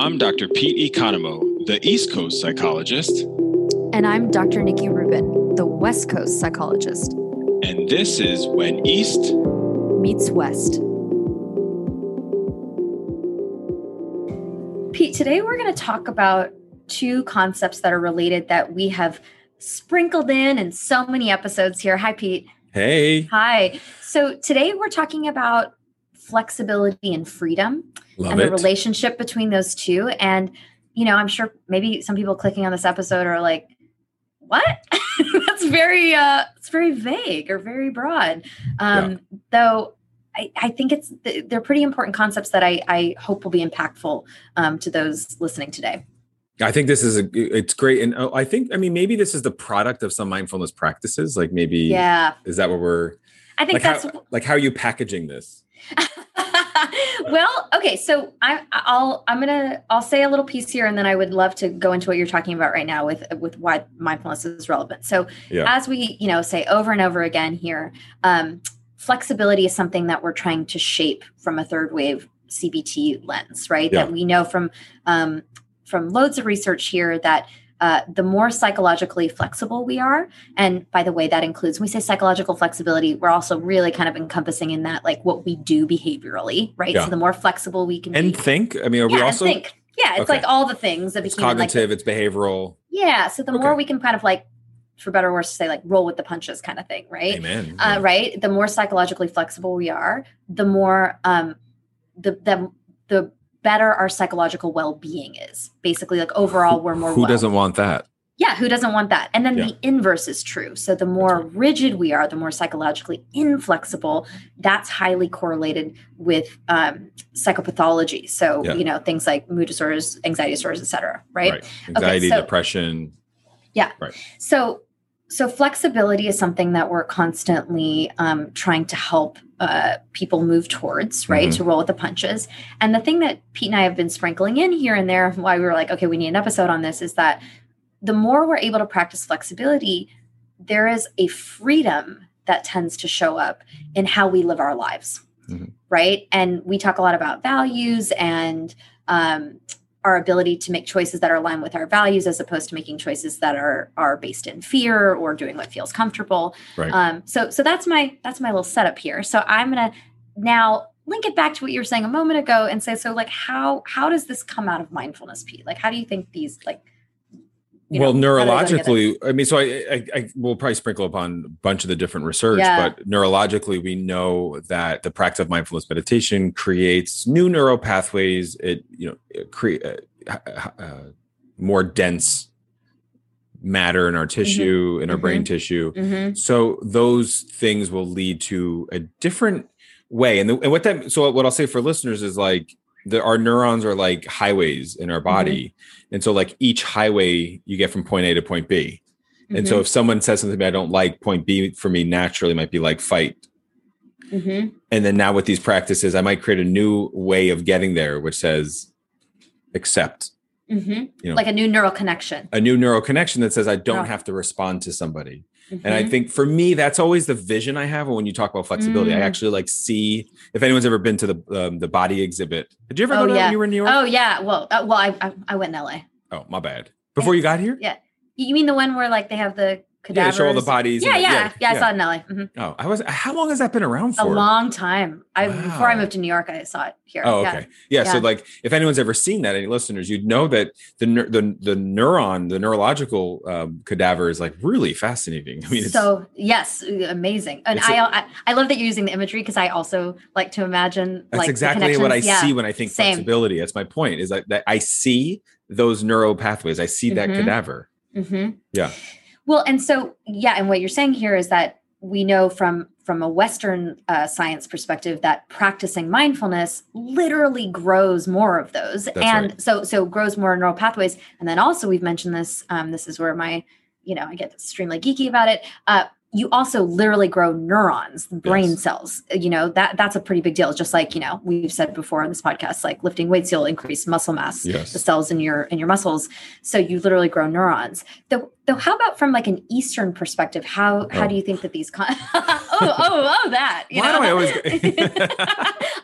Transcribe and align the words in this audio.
I'm 0.00 0.16
Dr. 0.16 0.48
Pete 0.48 0.94
Economou, 0.94 1.66
the 1.66 1.78
East 1.86 2.10
Coast 2.10 2.40
psychologist. 2.40 3.20
And 3.92 4.06
I'm 4.06 4.30
Dr. 4.30 4.62
Nikki 4.62 4.88
Rubin, 4.88 5.54
the 5.56 5.66
West 5.66 6.08
Coast 6.08 6.40
psychologist. 6.40 7.12
And 7.62 7.86
this 7.86 8.18
is 8.18 8.46
When 8.46 8.86
East 8.86 9.20
Meets 10.00 10.30
West. 10.30 10.80
Pete, 14.94 15.14
today 15.14 15.42
we're 15.42 15.58
going 15.58 15.74
to 15.74 15.78
talk 15.78 16.08
about 16.08 16.54
two 16.88 17.22
concepts 17.24 17.82
that 17.82 17.92
are 17.92 18.00
related 18.00 18.48
that 18.48 18.72
we 18.72 18.88
have 18.88 19.20
sprinkled 19.58 20.30
in 20.30 20.56
in 20.56 20.72
so 20.72 21.06
many 21.08 21.30
episodes 21.30 21.78
here. 21.78 21.98
Hi, 21.98 22.14
Pete. 22.14 22.46
Hey. 22.72 23.24
Hi. 23.24 23.78
So 24.00 24.34
today 24.36 24.72
we're 24.72 24.88
talking 24.88 25.28
about 25.28 25.74
flexibility 26.20 27.14
and 27.14 27.28
freedom 27.28 27.84
Love 28.16 28.32
and 28.32 28.40
it. 28.40 28.44
the 28.46 28.50
relationship 28.50 29.18
between 29.18 29.50
those 29.50 29.74
two. 29.74 30.08
And, 30.08 30.50
you 30.94 31.04
know, 31.04 31.16
I'm 31.16 31.28
sure 31.28 31.54
maybe 31.68 32.02
some 32.02 32.16
people 32.16 32.34
clicking 32.34 32.66
on 32.66 32.72
this 32.72 32.84
episode 32.84 33.26
are 33.26 33.40
like, 33.40 33.68
what? 34.38 34.64
That's 35.46 35.64
very 35.64 36.14
uh 36.14 36.44
it's 36.56 36.70
very 36.70 36.92
vague 36.92 37.50
or 37.50 37.58
very 37.58 37.90
broad. 37.90 38.44
Um 38.78 39.20
though 39.50 39.94
I, 40.36 40.52
I 40.56 40.68
think 40.70 40.92
it's 40.92 41.12
they're 41.44 41.60
pretty 41.60 41.82
important 41.82 42.14
concepts 42.14 42.50
that 42.50 42.62
I, 42.62 42.80
I 42.88 43.14
hope 43.18 43.44
will 43.44 43.50
be 43.50 43.64
impactful 43.64 44.24
um, 44.56 44.78
to 44.78 44.90
those 44.90 45.36
listening 45.40 45.70
today. 45.70 46.06
I 46.60 46.72
think 46.72 46.88
this 46.88 47.02
is 47.02 47.18
a 47.18 47.28
it's 47.32 47.74
great. 47.74 48.02
And 48.02 48.14
oh, 48.16 48.32
I 48.34 48.44
think 48.44 48.72
I 48.72 48.76
mean 48.76 48.92
maybe 48.92 49.16
this 49.16 49.34
is 49.34 49.42
the 49.42 49.50
product 49.50 50.02
of 50.02 50.12
some 50.12 50.28
mindfulness 50.28 50.70
practices. 50.70 51.36
Like 51.36 51.52
maybe 51.52 51.78
Yeah, 51.78 52.34
is 52.44 52.56
that 52.56 52.70
what 52.70 52.80
we're 52.80 53.14
I 53.58 53.64
think 53.64 53.74
like 53.74 53.82
that's 53.82 54.04
how, 54.04 54.24
like 54.30 54.44
how 54.44 54.54
are 54.54 54.58
you 54.58 54.70
packaging 54.70 55.26
this? 55.26 55.64
well, 57.30 57.68
okay. 57.74 57.96
So 57.96 58.32
I, 58.42 58.62
I'll 58.72 59.24
I'm 59.28 59.40
gonna 59.40 59.82
I'll 59.90 60.02
say 60.02 60.22
a 60.22 60.28
little 60.28 60.44
piece 60.44 60.68
here, 60.68 60.86
and 60.86 60.96
then 60.96 61.06
I 61.06 61.14
would 61.16 61.32
love 61.32 61.54
to 61.56 61.68
go 61.68 61.92
into 61.92 62.08
what 62.08 62.16
you're 62.16 62.26
talking 62.26 62.54
about 62.54 62.72
right 62.72 62.86
now 62.86 63.04
with 63.06 63.24
with 63.38 63.58
why 63.58 63.84
mindfulness 63.98 64.44
is 64.44 64.68
relevant. 64.68 65.04
So 65.04 65.26
Yeah. 65.50 65.64
as 65.66 65.88
we 65.88 66.16
you 66.20 66.28
know 66.28 66.42
say 66.42 66.64
over 66.64 66.92
and 66.92 67.00
over 67.00 67.22
again 67.22 67.54
here, 67.54 67.92
um, 68.22 68.60
flexibility 68.96 69.64
is 69.66 69.74
something 69.74 70.06
that 70.06 70.22
we're 70.22 70.32
trying 70.32 70.66
to 70.66 70.78
shape 70.78 71.24
from 71.38 71.58
a 71.58 71.64
third 71.64 71.92
wave 71.92 72.28
CBT 72.48 73.26
lens, 73.26 73.70
right? 73.70 73.92
Yeah. 73.92 74.04
That 74.04 74.12
we 74.12 74.24
know 74.24 74.44
from 74.44 74.70
um, 75.06 75.42
from 75.84 76.10
loads 76.10 76.38
of 76.38 76.46
research 76.46 76.86
here 76.88 77.18
that 77.18 77.48
uh, 77.80 78.02
the 78.12 78.22
more 78.22 78.50
psychologically 78.50 79.28
flexible 79.28 79.84
we 79.84 79.98
are, 79.98 80.28
and 80.56 80.90
by 80.90 81.02
the 81.02 81.12
way, 81.12 81.28
that 81.28 81.42
includes 81.44 81.78
when 81.80 81.84
we 81.84 81.88
say 81.88 82.00
psychological 82.00 82.54
flexibility, 82.54 83.14
we're 83.14 83.30
also 83.30 83.58
really 83.58 83.90
kind 83.90 84.08
of 84.08 84.16
encompassing 84.16 84.70
in 84.70 84.82
that 84.82 85.04
like 85.04 85.24
what 85.24 85.44
we 85.46 85.56
do 85.56 85.86
behaviorally, 85.86 86.72
right? 86.76 86.94
Yeah. 86.94 87.04
So 87.04 87.10
the 87.10 87.16
more 87.16 87.32
flexible 87.32 87.86
we 87.86 88.00
can 88.00 88.14
And 88.14 88.32
be, 88.32 88.38
think. 88.38 88.76
I 88.84 88.88
mean, 88.88 89.02
are 89.02 89.08
yeah, 89.10 89.16
we 89.16 89.22
also 89.22 89.44
think. 89.46 89.74
Yeah, 89.96 90.12
it's 90.14 90.22
Okay. 90.30 90.34
like 90.34 90.44
all 90.46 90.66
the 90.66 90.74
things 90.74 91.12
that 91.14 91.26
it's 91.26 91.36
like 91.36 91.44
cognitive, 91.44 91.90
it's 91.90 92.02
behavioral. 92.02 92.76
yeah. 92.90 93.28
So 93.28 93.42
the 93.42 93.52
more 93.52 93.74
we 93.74 93.84
can 93.84 94.00
kind 94.00 94.16
of 94.16 94.22
like, 94.22 94.46
for 94.98 95.10
better 95.10 95.28
or 95.28 95.32
worse, 95.32 95.50
say 95.50 95.68
like 95.68 95.80
roll 95.84 96.04
with 96.06 96.16
the 96.16 96.22
punches 96.22 96.60
kind 96.62 96.78
of 96.78 96.86
thing, 96.86 97.06
right? 97.10 97.34
Amen. 97.36 97.76
uh, 97.78 97.98
right 98.02 98.38
the 98.40 98.48
more 98.50 98.68
psychologically 98.68 99.28
flexible 99.28 99.74
we 99.74 99.88
are 99.90 100.24
the 100.48 100.64
more 100.66 101.18
um 101.24 101.56
the 102.18 102.32
the, 102.42 102.70
the 103.08 103.32
better 103.62 103.92
our 103.94 104.08
psychological 104.08 104.72
well-being 104.72 105.34
is 105.36 105.70
basically 105.82 106.18
like 106.18 106.32
overall 106.32 106.80
we're 106.80 106.94
more 106.94 107.12
Who 107.12 107.22
well. 107.22 107.28
doesn't 107.30 107.52
want 107.52 107.76
that? 107.76 108.06
yeah 108.38 108.54
who 108.56 108.68
doesn't 108.70 108.94
want 108.94 109.10
that 109.10 109.28
and 109.34 109.44
then 109.44 109.58
Yeah. 109.58 109.66
the 109.66 109.76
inverse 109.82 110.26
is 110.26 110.42
true 110.42 110.74
so 110.74 110.94
the 110.94 111.04
more 111.04 111.42
rigid 111.52 111.96
we 111.96 112.12
are 112.14 112.26
the 112.26 112.36
more 112.36 112.50
psychologically 112.50 113.22
inflexible 113.34 114.26
that's 114.58 114.88
highly 114.88 115.28
correlated 115.28 115.94
with 116.16 116.56
um, 116.68 117.10
psychopathology 117.36 118.28
so 118.30 118.62
Yeah. 118.64 118.74
you 118.74 118.84
know 118.84 118.98
things 118.98 119.26
like 119.26 119.50
mood 119.50 119.68
disorders 119.68 120.18
anxiety 120.24 120.52
disorders 120.52 120.80
etc 120.80 121.22
right 121.34 121.52
right? 121.52 121.64
Anxiety, 121.88 122.28
so- 122.30 122.40
depression. 122.40 123.12
Yeah. 123.72 123.92
Right. 124.00 124.14
So, 124.38 124.80
so 125.30 125.48
flexibility 125.48 126.26
is 126.26 126.36
something 126.38 126.72
that 126.72 126.90
we're 126.90 127.04
constantly 127.04 128.10
um, 128.18 128.50
trying 128.52 128.84
to 128.86 128.96
help 128.96 129.38
uh, 129.60 129.96
people 130.12 130.42
move 130.42 130.68
towards, 130.68 131.28
right? 131.28 131.48
Mhm. 131.50 131.56
To 131.56 131.64
roll 131.64 131.78
with 131.78 131.86
the 131.86 131.94
punches. 131.94 132.48
And 132.80 132.94
the 132.94 132.98
thing 133.00 133.20
that 133.20 133.40
Pete 133.52 133.68
and 133.68 133.76
I 133.76 133.82
have 133.82 133.94
been 133.94 134.08
sprinkling 134.08 134.56
in 134.56 134.72
here 134.72 134.94
and 134.94 135.08
there, 135.08 135.30
why 135.32 135.56
we 135.58 135.64
were 135.64 135.72
like, 135.74 135.90
okay, 135.90 136.06
we 136.06 136.16
need 136.16 136.28
an 136.28 136.36
episode 136.36 136.68
on 136.70 136.82
this, 136.82 137.00
is 137.00 137.14
that 137.14 137.40
the 138.02 138.12
more 138.14 138.46
we're 138.48 138.56
able 138.56 138.78
to 138.80 138.86
practice 138.86 139.24
flexibility, 139.24 140.08
there 140.58 140.88
is 140.88 141.06
a 141.18 141.26
freedom 141.28 142.26
that 142.46 142.64
tends 142.64 142.96
to 142.96 143.06
show 143.08 143.36
up 143.36 143.62
in 143.94 144.06
how 144.06 144.26
we 144.26 144.42
live 144.42 144.58
our 144.60 144.74
lives, 144.74 145.20
Mhm. 145.48 145.72
right? 145.90 146.26
And 146.32 146.62
we 146.64 146.76
talk 146.78 146.98
a 146.98 147.02
lot 147.02 147.14
about 147.14 147.42
values 147.42 148.10
and 148.12 148.74
um, 149.08 149.60
our 150.04 150.16
ability 150.16 150.56
to 150.56 150.72
make 150.72 150.86
choices 150.86 151.20
that 151.20 151.30
are 151.30 151.36
aligned 151.36 151.62
with 151.62 151.74
our 151.74 151.86
values 151.86 152.26
as 152.26 152.40
opposed 152.40 152.68
to 152.70 152.74
making 152.74 152.98
choices 152.98 153.38
that 153.38 153.56
are 153.56 153.90
are 153.96 154.16
based 154.16 154.46
in 154.46 154.62
fear 154.62 155.14
or 155.14 155.34
doing 155.34 155.56
what 155.56 155.72
feels 155.72 155.92
comfortable. 155.92 156.54
Right. 156.76 156.92
um 156.92 157.22
so 157.26 157.50
so 157.50 157.62
that's 157.62 157.86
my 157.86 158.16
that's 158.24 158.40
my 158.40 158.48
little 158.48 158.64
setup 158.64 158.98
here. 158.98 159.22
So 159.22 159.44
i'm 159.46 159.70
gonna 159.70 159.92
now 160.36 160.86
link 161.06 161.26
it 161.26 161.34
back 161.34 161.54
to 161.54 161.64
what 161.64 161.72
you 161.72 161.80
were 161.80 161.84
saying 161.84 162.04
a 162.04 162.08
moment 162.08 162.38
ago 162.38 162.66
and 162.66 162.82
say 162.82 162.94
so 162.94 163.12
like 163.12 163.28
how 163.28 163.82
how 163.86 164.08
does 164.08 164.26
this 164.26 164.42
come 164.42 164.68
out 164.68 164.80
of 164.80 164.90
mindfulness 164.90 165.44
pete? 165.44 165.66
Like 165.66 165.78
how 165.78 165.90
do 165.90 165.96
you 165.96 166.06
think 166.06 166.32
these 166.32 166.58
like 166.64 166.82
well, 167.98 168.12
know, 168.12 168.36
how 168.38 168.64
do 168.64 168.76
they 168.78 168.82
go 168.82 168.84
together? 168.84 168.90
neurologically, 168.90 169.28
I 169.28 169.32
mean, 169.32 169.46
so 169.46 169.58
I, 169.58 169.62
I, 169.90 170.06
I 170.14 170.28
will 170.36 170.54
probably 170.56 170.74
sprinkle 170.74 171.04
upon 171.04 171.42
a 171.46 171.48
bunch 171.48 171.84
of 171.84 171.88
the 171.88 171.96
different 171.96 172.26
research, 172.26 172.60
Yeah. 172.60 172.90
but 172.90 173.08
neurologically, 173.08 173.82
we 173.82 173.96
know 173.96 174.60
that 174.68 175.02
the 175.02 175.10
practice 175.10 175.40
of 175.40 175.50
mindfulness 175.50 175.88
meditation 175.90 176.52
creates 176.52 177.26
new 177.26 177.48
neural 177.48 177.78
pathways. 177.78 178.54
It, 178.60 178.84
you 178.96 179.08
know, 179.08 179.16
it 179.28 179.50
create 179.50 179.82
uh, 180.28 180.38
uh, 180.78 181.00
more 181.58 181.82
dense 181.82 182.48
matter 183.62 184.08
in 184.08 184.14
our 184.14 184.26
tissue, 184.26 185.00
in 185.02 185.10
our 185.10 185.18
brain 185.18 185.44
tissue. 185.44 185.92
Mhm. 185.92 186.38
So 186.38 186.78
those 186.82 187.42
things 187.42 187.90
will 187.90 188.06
lead 188.06 188.40
to 188.42 188.88
a 188.92 189.00
different 189.00 189.66
way. 190.08 190.40
And, 190.40 190.48
the, 190.48 190.58
and 190.60 190.70
what 190.70 190.82
that, 190.84 191.12
so 191.12 191.30
what 191.30 191.44
I'll 191.44 191.50
say 191.50 191.66
for 191.66 191.80
listeners 191.82 192.22
is 192.22 192.38
like, 192.38 192.74
the, 193.06 193.22
our 193.22 193.38
neurons 193.38 193.84
are 193.84 193.94
like 193.94 194.26
highways 194.26 194.96
in 194.96 195.10
our 195.10 195.20
body. 195.20 195.74
And 196.12 196.22
so 196.22 196.32
like 196.32 196.56
each 196.60 196.82
highway 196.82 197.60
you 197.64 197.76
get 197.76 197.90
from 197.90 198.04
point 198.04 198.26
A 198.26 198.34
to 198.34 198.42
point 198.42 198.68
B. 198.68 199.02
And 199.48 199.66
so 199.66 199.78
Mhm. 199.78 199.80
if 199.80 199.88
someone 199.88 200.20
says 200.20 200.40
something 200.40 200.62
I 200.62 200.70
don't 200.70 200.90
like, 200.90 201.20
point 201.20 201.44
B 201.46 201.70
for 201.70 201.88
me 201.88 202.04
naturally 202.04 202.54
might 202.54 202.70
be 202.70 202.78
like 202.78 203.00
fight. 203.00 203.36
Mhm. 204.30 204.72
And 204.92 205.04
then 205.04 205.16
now 205.16 205.32
with 205.32 205.46
these 205.46 205.58
practices, 205.58 206.14
I 206.14 206.20
might 206.20 206.40
create 206.42 206.60
a 206.60 206.64
new 206.64 207.10
way 207.12 207.48
of 207.48 207.64
getting 207.64 207.94
there, 207.94 208.20
which 208.20 208.36
says 208.36 208.92
accept. 209.74 210.30
Mhm. 210.70 211.10
You 211.22 211.30
know, 211.30 211.34
like 211.34 211.48
a 211.48 211.52
new 211.52 211.66
neural 211.66 211.90
connection 211.90 212.48
a 212.52 212.60
new 212.60 212.76
neural 212.76 213.00
connection 213.00 213.40
that 213.40 213.52
says 213.52 213.66
I 213.66 213.74
don't 213.76 214.04
Yeah. 214.04 214.06
have 214.06 214.22
to 214.24 214.32
respond 214.32 214.82
to 214.82 214.92
somebody. 214.92 215.44
And 215.70 215.94
I 215.94 216.02
Mhm. 216.02 216.10
think 216.10 216.30
for 216.30 216.44
me, 216.44 216.74
that's 216.74 216.98
always 216.98 217.26
the 217.26 217.34
vision 217.34 217.76
I 217.76 217.84
have 217.86 218.08
when 218.08 218.26
you 218.26 218.32
talk 218.32 218.50
about 218.50 218.66
flexibility. 218.66 219.12
I 219.14 219.18
Mm. 219.18 219.22
actually 219.22 219.50
like 219.52 219.68
see 219.68 220.28
if 220.54 220.62
anyone's 220.62 220.84
ever 220.86 220.98
been 220.98 221.16
to 221.18 221.26
the 221.28 221.36
um, 221.66 221.78
the 221.78 221.88
body 221.88 222.22
exhibit. 222.22 222.74
Did 222.88 222.98
you 222.98 223.04
ever 223.04 223.14
Oh, 223.14 223.20
go 223.20 223.26
to 223.28 223.34
yeah. 223.34 223.44
when 223.44 223.52
you 223.52 223.58
were 223.58 223.64
in 223.64 223.70
New 223.70 223.76
York? 223.76 223.90
oh 223.92 224.04
yeah 224.04 224.40
well 224.40 224.66
uh, 224.70 224.84
well 224.86 224.98
I, 224.98 225.14
I 225.20 225.32
i 225.48 225.56
went 225.56 225.74
in 225.74 225.82
la 225.82 226.00
Oh, 226.32 226.44
my 226.48 226.60
bad. 226.60 226.90
Before 227.14 227.34
you 227.34 227.42
got 227.42 227.60
here? 227.60 227.76
Yeah. 227.80 227.96
you 228.36 228.54
mean 228.54 228.66
the 228.66 228.74
one 228.74 228.94
where 228.94 229.08
like 229.08 229.28
they 229.28 229.36
have 229.36 229.54
the 229.56 229.82
Yeah, 230.02 230.06
cadavers 230.14 230.36
show 230.36 230.46
all 230.48 230.54
the 230.54 230.62
bodies. 230.62 231.04
yeah 231.04 231.12
and- 231.14 231.22
yeah 231.22 231.52
yeah, 231.60 231.70
i 231.72 231.78
saw 231.78 231.88
it 231.88 231.92
in 231.92 231.98
la 231.98 232.18
Mhm. 232.20 232.50
Oh, 232.56 232.74
I 232.78 232.86
was. 232.86 233.02
How 233.06 233.34
long 233.34 233.50
has 233.50 233.58
that 233.58 233.70
been 233.72 233.82
around 233.82 234.14
for? 234.14 234.22
a 234.22 234.30
long 234.30 234.70
time 234.70 235.24
i 235.36 235.46
before 235.46 235.90
i 235.90 235.94
moved 235.94 236.12
to 236.12 236.18
new 236.18 236.26
york 236.28 236.48
i 236.48 236.62
saw 236.62 236.86
it 236.86 236.94
here 237.04 237.22
Oh, 237.26 237.42
Yeah. 237.42 237.48
okay. 237.56 237.66
Yeah. 237.90 238.04
So, 238.04 238.18
like, 238.18 238.46
if 238.62 238.72
anyone's 238.72 238.98
ever 238.98 239.12
seen 239.12 239.42
that, 239.42 239.56
any 239.56 239.66
listeners, 239.66 240.08
you'd 240.08 240.24
know 240.24 240.48
that 240.48 240.72
the 241.00 241.06
the 241.06 241.56
the 241.60 241.74
neuron, 241.74 242.48
the 242.48 242.58
neurological 242.58 243.42
um, 243.46 243.82
cadaver 243.84 244.30
is 244.30 244.40
like 244.40 244.54
really 244.62 244.94
fascinating. 244.94 245.64
I 245.66 245.68
mean, 245.68 245.84
it's, 245.84 245.92
so 245.92 246.24
yes 246.34 246.82
amazing 246.82 247.62
and 247.66 247.78
It's 247.78 247.88
a- 247.88 247.92
I, 247.96 248.20
I 248.20 248.26
I 248.46 248.52
love 248.54 248.68
that 248.68 248.78
you're 248.78 248.86
using 248.86 249.04
the 249.04 249.12
imagery 249.12 249.40
because 249.42 249.56
i 249.58 249.68
also 249.68 250.16
like 250.34 250.50
to 250.52 250.64
imagine 250.64 251.26
that's 251.30 251.38
like 251.40 251.48
exactly 251.50 251.96
what 251.98 252.10
I. 252.12 252.16
Yeah. 252.16 252.40
see 252.40 252.52
when 252.54 252.64
I 252.64 252.72
think 252.72 252.90
same. 252.90 253.14
flexibility. 253.16 253.58
That's 253.58 253.74
my 253.74 253.84
point. 253.84 254.20
Is 254.20 254.30
that, 254.30 254.48
that 254.48 254.62
I 254.66 254.78
see 254.78 255.42
those 255.68 256.02
neural 256.02 256.34
pathways. 256.36 256.78
I 256.80 256.86
see 256.86 257.10
that 257.14 257.28
Mhm. 257.28 257.36
cadaver. 257.40 257.88
Mhm. 258.16 258.56
Yeah. 258.72 258.90
Well, 259.50 259.64
and 259.66 259.82
so 259.82 260.14
yeah, 260.28 260.54
and 260.56 260.68
what 260.68 260.78
you're 260.78 260.88
saying 260.88 261.14
here 261.14 261.34
is 261.34 261.48
that 261.48 261.80
we 262.00 262.22
know 262.22 262.48
from 262.48 262.86
from 263.02 263.20
a 263.20 263.28
Western 263.28 264.00
uh, 264.06 264.28
science 264.28 264.68
perspective 264.68 265.22
that 265.22 265.48
practicing 265.48 266.08
mindfulness 266.08 266.84
literally 266.94 267.66
grows 267.66 268.28
more 268.28 268.60
of 268.60 268.70
those, 268.70 269.06
That's 269.06 269.18
and 269.18 269.50
right. 269.50 269.60
so 269.60 269.82
so 269.82 270.04
grows 270.04 270.36
more 270.36 270.56
neural 270.56 270.72
pathways. 270.72 271.18
And 271.40 271.48
then 271.48 271.58
also 271.58 271.88
we've 271.88 272.00
mentioned 272.00 272.32
this. 272.32 272.64
Um, 272.70 272.92
this 272.92 273.08
is 273.08 273.18
where 273.18 273.34
my 273.34 273.64
you 274.04 274.14
know 274.14 274.22
I 274.22 274.36
get 274.36 274.52
extremely 274.52 275.00
geeky 275.00 275.28
about 275.28 275.48
it. 275.48 275.66
Uh, 275.88 276.04
you 276.32 276.48
also 276.52 276.84
literally 276.84 277.26
grow 277.26 277.52
neurons, 277.52 278.28
brain 278.28 278.70
Yes. 278.70 278.82
cells. 278.82 279.22
Uh, 279.32 279.36
you 279.36 279.50
know 279.50 279.68
that 279.70 279.96
that's 279.96 280.14
a 280.14 280.20
pretty 280.20 280.40
big 280.40 280.54
deal. 280.54 280.72
Just 280.72 280.92
like 280.94 281.14
you 281.14 281.20
know 281.20 281.40
we've 281.42 281.72
said 281.72 281.92
before 281.92 282.22
on 282.22 282.28
this 282.28 282.40
podcast, 282.40 282.84
like 282.84 283.02
lifting 283.02 283.28
weights, 283.28 283.50
you'll 283.50 283.64
increase 283.66 284.06
muscle 284.06 284.32
mass 284.34 284.64
Yes. 284.64 284.92
the 284.92 284.98
cells 285.00 285.30
in 285.32 285.40
your 285.40 285.62
in 285.64 285.78
your 285.78 285.88
muscles 285.88 286.28
so 286.62 286.78
you 286.78 287.00
literally 287.00 287.28
grow 287.28 287.48
neurons 287.48 288.04
though 288.28 288.52
though 288.66 288.76
how 288.76 288.94
about 288.94 289.18
from 289.18 289.32
like 289.32 289.46
an 289.48 289.64
eastern 289.70 290.12
perspective 290.12 290.64
how 290.64 291.08
how 291.10 291.24
Oh. 291.24 291.28
do 291.28 291.34
you 291.34 291.42
think 291.42 291.62
that 291.62 291.72
these 291.72 291.90
con- 291.90 292.06
oh 292.34 292.60
oh 292.80 293.38
oh 293.44 293.50
that 293.50 293.86
you 293.90 294.00
Why 294.00 294.12
know? 294.12 294.18
do 294.18 294.24
I 294.24 294.30
always- 294.30 294.50